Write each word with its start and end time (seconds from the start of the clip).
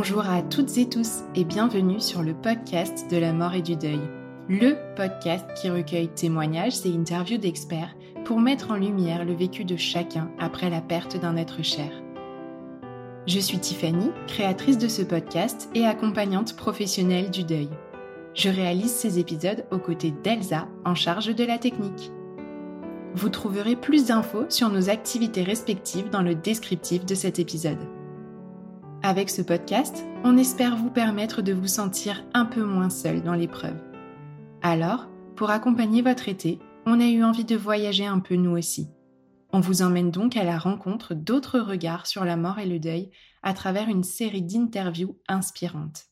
Bonjour 0.00 0.28
à 0.28 0.42
toutes 0.42 0.78
et 0.78 0.88
tous 0.88 1.24
et 1.34 1.42
bienvenue 1.42 1.98
sur 1.98 2.22
le 2.22 2.32
podcast 2.32 3.10
de 3.10 3.16
la 3.16 3.32
mort 3.32 3.54
et 3.54 3.62
du 3.62 3.74
deuil. 3.74 3.98
Le 4.48 4.76
podcast 4.94 5.44
qui 5.60 5.68
recueille 5.68 6.06
témoignages 6.06 6.86
et 6.86 6.94
interviews 6.94 7.38
d'experts 7.38 7.96
pour 8.24 8.38
mettre 8.38 8.70
en 8.70 8.76
lumière 8.76 9.24
le 9.24 9.34
vécu 9.34 9.64
de 9.64 9.74
chacun 9.76 10.30
après 10.38 10.70
la 10.70 10.80
perte 10.80 11.20
d'un 11.20 11.36
être 11.36 11.64
cher. 11.64 11.90
Je 13.26 13.40
suis 13.40 13.58
Tiffany, 13.58 14.12
créatrice 14.28 14.78
de 14.78 14.86
ce 14.86 15.02
podcast 15.02 15.68
et 15.74 15.84
accompagnante 15.84 16.54
professionnelle 16.54 17.32
du 17.32 17.42
deuil. 17.42 17.68
Je 18.34 18.50
réalise 18.50 18.94
ces 18.94 19.18
épisodes 19.18 19.66
aux 19.72 19.80
côtés 19.80 20.14
d'Elsa 20.22 20.68
en 20.84 20.94
charge 20.94 21.34
de 21.34 21.44
la 21.44 21.58
technique. 21.58 22.12
Vous 23.16 23.30
trouverez 23.30 23.74
plus 23.74 24.06
d'infos 24.06 24.48
sur 24.48 24.68
nos 24.68 24.90
activités 24.90 25.42
respectives 25.42 26.08
dans 26.08 26.22
le 26.22 26.36
descriptif 26.36 27.04
de 27.04 27.16
cet 27.16 27.40
épisode. 27.40 27.97
Avec 29.02 29.30
ce 29.30 29.42
podcast, 29.42 30.04
on 30.24 30.36
espère 30.36 30.76
vous 30.76 30.90
permettre 30.90 31.40
de 31.40 31.52
vous 31.52 31.68
sentir 31.68 32.24
un 32.34 32.44
peu 32.44 32.64
moins 32.64 32.90
seul 32.90 33.22
dans 33.22 33.34
l'épreuve. 33.34 33.80
Alors, 34.60 35.08
pour 35.36 35.50
accompagner 35.50 36.02
votre 36.02 36.28
été, 36.28 36.58
on 36.84 37.00
a 37.00 37.06
eu 37.06 37.22
envie 37.22 37.44
de 37.44 37.56
voyager 37.56 38.06
un 38.06 38.18
peu 38.18 38.34
nous 38.34 38.58
aussi. 38.58 38.88
On 39.52 39.60
vous 39.60 39.82
emmène 39.82 40.10
donc 40.10 40.36
à 40.36 40.42
la 40.42 40.58
rencontre 40.58 41.14
d'autres 41.14 41.60
regards 41.60 42.08
sur 42.08 42.24
la 42.24 42.36
mort 42.36 42.58
et 42.58 42.66
le 42.66 42.80
deuil 42.80 43.10
à 43.44 43.54
travers 43.54 43.88
une 43.88 44.02
série 44.02 44.42
d'interviews 44.42 45.16
inspirantes. 45.28 46.06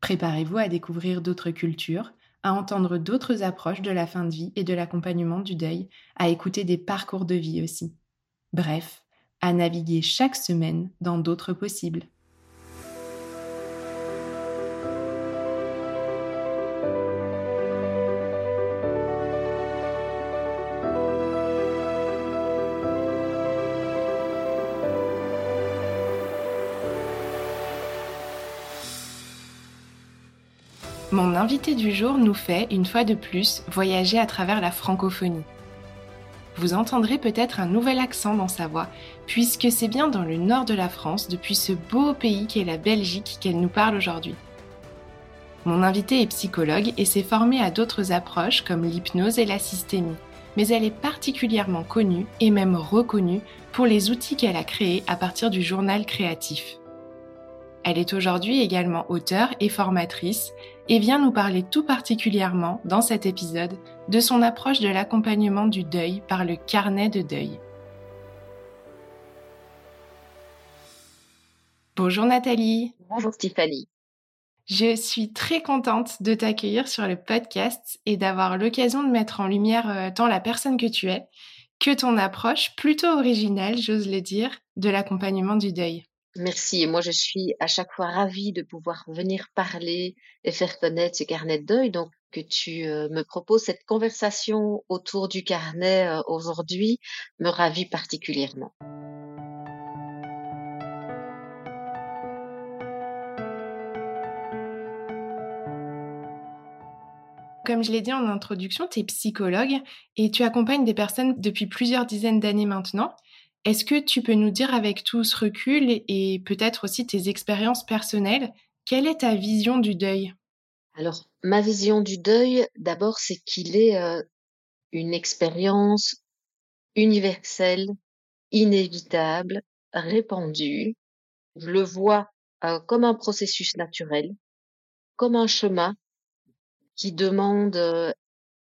Préparez-vous 0.00 0.56
à 0.56 0.68
découvrir 0.68 1.20
d'autres 1.20 1.50
cultures, 1.50 2.14
à 2.42 2.54
entendre 2.54 2.96
d'autres 2.96 3.42
approches 3.42 3.82
de 3.82 3.90
la 3.90 4.06
fin 4.06 4.24
de 4.24 4.34
vie 4.34 4.52
et 4.56 4.64
de 4.64 4.72
l'accompagnement 4.72 5.40
du 5.40 5.56
deuil, 5.56 5.90
à 6.16 6.30
écouter 6.30 6.64
des 6.64 6.78
parcours 6.78 7.26
de 7.26 7.34
vie 7.34 7.62
aussi. 7.62 7.94
Bref, 8.54 9.03
à 9.44 9.52
naviguer 9.52 10.00
chaque 10.00 10.36
semaine 10.36 10.88
dans 11.02 11.18
d'autres 11.18 11.52
possibles. 11.52 12.04
Mon 31.12 31.34
invité 31.36 31.74
du 31.74 31.92
jour 31.92 32.16
nous 32.16 32.32
fait, 32.32 32.66
une 32.70 32.86
fois 32.86 33.04
de 33.04 33.12
plus, 33.14 33.62
voyager 33.70 34.18
à 34.18 34.24
travers 34.24 34.62
la 34.62 34.70
francophonie 34.70 35.44
vous 36.56 36.74
entendrez 36.74 37.18
peut-être 37.18 37.60
un 37.60 37.66
nouvel 37.66 37.98
accent 37.98 38.34
dans 38.34 38.48
sa 38.48 38.66
voix, 38.66 38.88
puisque 39.26 39.70
c'est 39.70 39.88
bien 39.88 40.08
dans 40.08 40.22
le 40.22 40.36
nord 40.36 40.64
de 40.64 40.74
la 40.74 40.88
France, 40.88 41.28
depuis 41.28 41.54
ce 41.54 41.72
beau 41.72 42.14
pays 42.14 42.46
qu'est 42.46 42.64
la 42.64 42.76
Belgique, 42.76 43.38
qu'elle 43.40 43.60
nous 43.60 43.68
parle 43.68 43.96
aujourd'hui. 43.96 44.34
Mon 45.64 45.82
invitée 45.82 46.20
est 46.20 46.26
psychologue 46.26 46.92
et 46.96 47.04
s'est 47.04 47.22
formée 47.22 47.60
à 47.60 47.70
d'autres 47.70 48.12
approches 48.12 48.62
comme 48.62 48.84
l'hypnose 48.84 49.38
et 49.38 49.46
la 49.46 49.58
systémie, 49.58 50.16
mais 50.56 50.68
elle 50.68 50.84
est 50.84 50.90
particulièrement 50.90 51.82
connue 51.82 52.26
et 52.40 52.50
même 52.50 52.76
reconnue 52.76 53.40
pour 53.72 53.86
les 53.86 54.10
outils 54.10 54.36
qu'elle 54.36 54.56
a 54.56 54.64
créés 54.64 55.02
à 55.06 55.16
partir 55.16 55.50
du 55.50 55.62
journal 55.62 56.06
créatif. 56.06 56.78
Elle 57.84 57.98
est 57.98 58.14
aujourd'hui 58.14 58.62
également 58.62 59.04
auteure 59.10 59.54
et 59.60 59.68
formatrice 59.68 60.52
et 60.88 60.98
vient 60.98 61.18
nous 61.18 61.32
parler 61.32 61.62
tout 61.62 61.84
particulièrement 61.84 62.80
dans 62.86 63.02
cet 63.02 63.26
épisode 63.26 63.78
de 64.08 64.20
son 64.20 64.40
approche 64.40 64.80
de 64.80 64.88
l'accompagnement 64.88 65.66
du 65.66 65.84
deuil 65.84 66.22
par 66.26 66.46
le 66.46 66.56
carnet 66.56 67.10
de 67.10 67.20
deuil. 67.20 67.60
Bonjour 71.94 72.24
Nathalie. 72.24 72.94
Bonjour 73.10 73.36
Tiffany. 73.36 73.86
Je 74.66 74.96
suis 74.96 75.34
très 75.34 75.60
contente 75.60 76.22
de 76.22 76.32
t'accueillir 76.32 76.88
sur 76.88 77.06
le 77.06 77.16
podcast 77.16 78.00
et 78.06 78.16
d'avoir 78.16 78.56
l'occasion 78.56 79.02
de 79.02 79.10
mettre 79.10 79.40
en 79.40 79.46
lumière 79.46 79.90
euh, 79.90 80.10
tant 80.10 80.26
la 80.26 80.40
personne 80.40 80.78
que 80.78 80.90
tu 80.90 81.10
es 81.10 81.26
que 81.80 81.94
ton 81.94 82.16
approche 82.16 82.74
plutôt 82.76 83.08
originale, 83.08 83.76
j'ose 83.76 84.08
le 84.08 84.22
dire, 84.22 84.50
de 84.76 84.88
l'accompagnement 84.88 85.56
du 85.56 85.72
deuil. 85.72 86.06
Merci. 86.36 86.86
Moi, 86.88 87.00
je 87.00 87.12
suis 87.12 87.54
à 87.60 87.68
chaque 87.68 87.92
fois 87.92 88.06
ravie 88.06 88.52
de 88.52 88.62
pouvoir 88.62 89.04
venir 89.06 89.46
parler 89.54 90.16
et 90.42 90.50
faire 90.50 90.80
connaître 90.80 91.16
ce 91.16 91.24
carnet 91.24 91.58
de 91.58 91.66
deuil. 91.66 91.90
Donc, 91.90 92.10
que 92.32 92.40
tu 92.40 92.84
euh, 92.86 93.08
me 93.10 93.22
proposes 93.22 93.62
cette 93.62 93.84
conversation 93.84 94.82
autour 94.88 95.28
du 95.28 95.44
carnet 95.44 96.08
euh, 96.08 96.20
aujourd'hui 96.26 96.98
me 97.38 97.48
ravit 97.48 97.86
particulièrement. 97.86 98.74
Comme 107.64 107.82
je 107.82 107.92
l'ai 107.92 108.02
dit 108.02 108.12
en 108.12 108.26
introduction, 108.26 108.86
tu 108.90 109.00
es 109.00 109.04
psychologue 109.04 109.80
et 110.16 110.30
tu 110.30 110.42
accompagnes 110.42 110.84
des 110.84 110.92
personnes 110.92 111.34
depuis 111.38 111.66
plusieurs 111.66 112.04
dizaines 112.04 112.40
d'années 112.40 112.66
maintenant. 112.66 113.14
Est-ce 113.64 113.86
que 113.86 113.98
tu 113.98 114.22
peux 114.22 114.34
nous 114.34 114.50
dire 114.50 114.74
avec 114.74 115.04
tout 115.04 115.24
ce 115.24 115.36
recul 115.36 116.02
et 116.06 116.42
peut-être 116.44 116.84
aussi 116.84 117.06
tes 117.06 117.30
expériences 117.30 117.84
personnelles, 117.86 118.52
quelle 118.84 119.06
est 119.06 119.20
ta 119.20 119.34
vision 119.34 119.78
du 119.78 119.94
deuil? 119.94 120.34
Alors, 120.92 121.28
ma 121.42 121.62
vision 121.62 122.02
du 122.02 122.18
deuil, 122.18 122.68
d'abord, 122.76 123.18
c'est 123.18 123.38
qu'il 123.38 123.74
est 123.74 123.96
euh, 123.96 124.22
une 124.92 125.14
expérience 125.14 126.16
universelle, 126.94 127.88
inévitable, 128.52 129.62
répandue. 129.94 130.94
Je 131.56 131.70
le 131.70 131.82
vois 131.82 132.28
euh, 132.64 132.80
comme 132.80 133.04
un 133.04 133.14
processus 133.14 133.76
naturel, 133.76 134.34
comme 135.16 135.36
un 135.36 135.46
chemin 135.46 135.96
qui 136.96 137.12
demande 137.12 137.76
euh, 137.76 138.12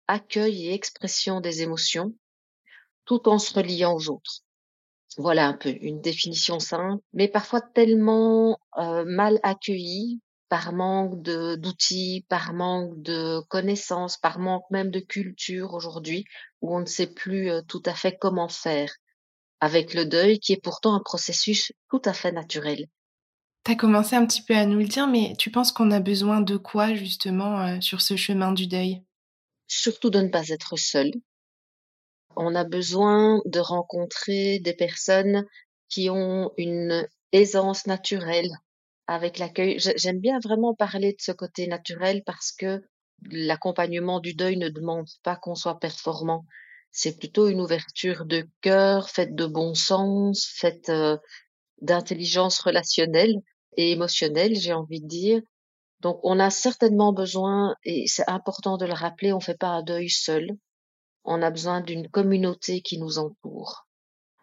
accueil 0.08 0.66
et 0.66 0.74
expression 0.74 1.40
des 1.40 1.62
émotions, 1.62 2.14
tout 3.04 3.28
en 3.28 3.38
se 3.38 3.54
reliant 3.54 3.94
aux 3.94 4.10
autres. 4.10 4.42
Voilà 5.16 5.48
un 5.48 5.54
peu 5.54 5.74
une 5.80 6.00
définition 6.00 6.60
simple, 6.60 7.02
mais 7.12 7.28
parfois 7.28 7.60
tellement 7.60 8.58
euh, 8.78 9.04
mal 9.06 9.40
accueillie 9.42 10.20
par 10.48 10.72
manque 10.72 11.20
de 11.22 11.56
d'outils, 11.56 12.24
par 12.28 12.52
manque 12.52 13.00
de 13.02 13.40
connaissances, 13.48 14.16
par 14.16 14.38
manque 14.38 14.64
même 14.70 14.90
de 14.90 15.00
culture 15.00 15.74
aujourd'hui, 15.74 16.24
où 16.60 16.74
on 16.74 16.80
ne 16.80 16.86
sait 16.86 17.12
plus 17.12 17.50
tout 17.66 17.82
à 17.84 17.94
fait 17.94 18.16
comment 18.18 18.48
faire 18.48 18.90
avec 19.60 19.94
le 19.94 20.04
deuil, 20.06 20.38
qui 20.38 20.52
est 20.52 20.62
pourtant 20.62 20.94
un 20.94 21.00
processus 21.00 21.72
tout 21.90 22.02
à 22.04 22.12
fait 22.12 22.32
naturel. 22.32 22.86
Tu 23.64 23.72
as 23.72 23.76
commencé 23.76 24.16
un 24.16 24.26
petit 24.26 24.42
peu 24.42 24.54
à 24.54 24.66
nous 24.66 24.78
le 24.78 24.86
dire, 24.86 25.06
mais 25.06 25.34
tu 25.38 25.50
penses 25.50 25.72
qu'on 25.72 25.90
a 25.90 26.00
besoin 26.00 26.40
de 26.40 26.56
quoi 26.56 26.94
justement 26.94 27.60
euh, 27.60 27.80
sur 27.80 28.00
ce 28.00 28.16
chemin 28.16 28.52
du 28.52 28.66
deuil? 28.66 29.02
Surtout 29.66 30.10
de 30.10 30.20
ne 30.20 30.28
pas 30.28 30.48
être 30.48 30.76
seul, 30.78 31.12
on 32.36 32.54
a 32.54 32.64
besoin 32.64 33.40
de 33.44 33.60
rencontrer 33.60 34.58
des 34.60 34.74
personnes 34.74 35.44
qui 35.88 36.10
ont 36.10 36.52
une 36.56 37.06
aisance 37.32 37.86
naturelle 37.86 38.50
avec 39.06 39.38
l'accueil. 39.38 39.78
J'aime 39.78 40.20
bien 40.20 40.38
vraiment 40.38 40.74
parler 40.74 41.12
de 41.12 41.20
ce 41.20 41.32
côté 41.32 41.66
naturel 41.66 42.22
parce 42.24 42.52
que 42.52 42.82
l'accompagnement 43.30 44.20
du 44.20 44.34
deuil 44.34 44.56
ne 44.56 44.68
demande 44.68 45.08
pas 45.22 45.36
qu'on 45.36 45.54
soit 45.54 45.80
performant. 45.80 46.44
C'est 46.90 47.18
plutôt 47.18 47.48
une 47.48 47.60
ouverture 47.60 48.24
de 48.24 48.46
cœur, 48.60 49.10
faite 49.10 49.34
de 49.34 49.46
bon 49.46 49.74
sens, 49.74 50.46
faite 50.54 50.88
euh, 50.88 51.16
d'intelligence 51.80 52.60
relationnelle 52.60 53.34
et 53.76 53.92
émotionnelle, 53.92 54.56
j'ai 54.56 54.72
envie 54.72 55.00
de 55.00 55.06
dire. 55.06 55.40
Donc 56.00 56.20
on 56.22 56.38
a 56.38 56.50
certainement 56.50 57.12
besoin, 57.12 57.74
et 57.84 58.04
c'est 58.06 58.28
important 58.28 58.76
de 58.76 58.86
le 58.86 58.92
rappeler, 58.92 59.32
on 59.32 59.40
fait 59.40 59.56
pas 59.58 59.68
un 59.68 59.82
deuil 59.82 60.08
seul. 60.08 60.50
On 61.30 61.42
a 61.42 61.50
besoin 61.50 61.82
d'une 61.82 62.08
communauté 62.08 62.80
qui 62.80 62.96
nous 62.96 63.18
entoure. 63.18 63.86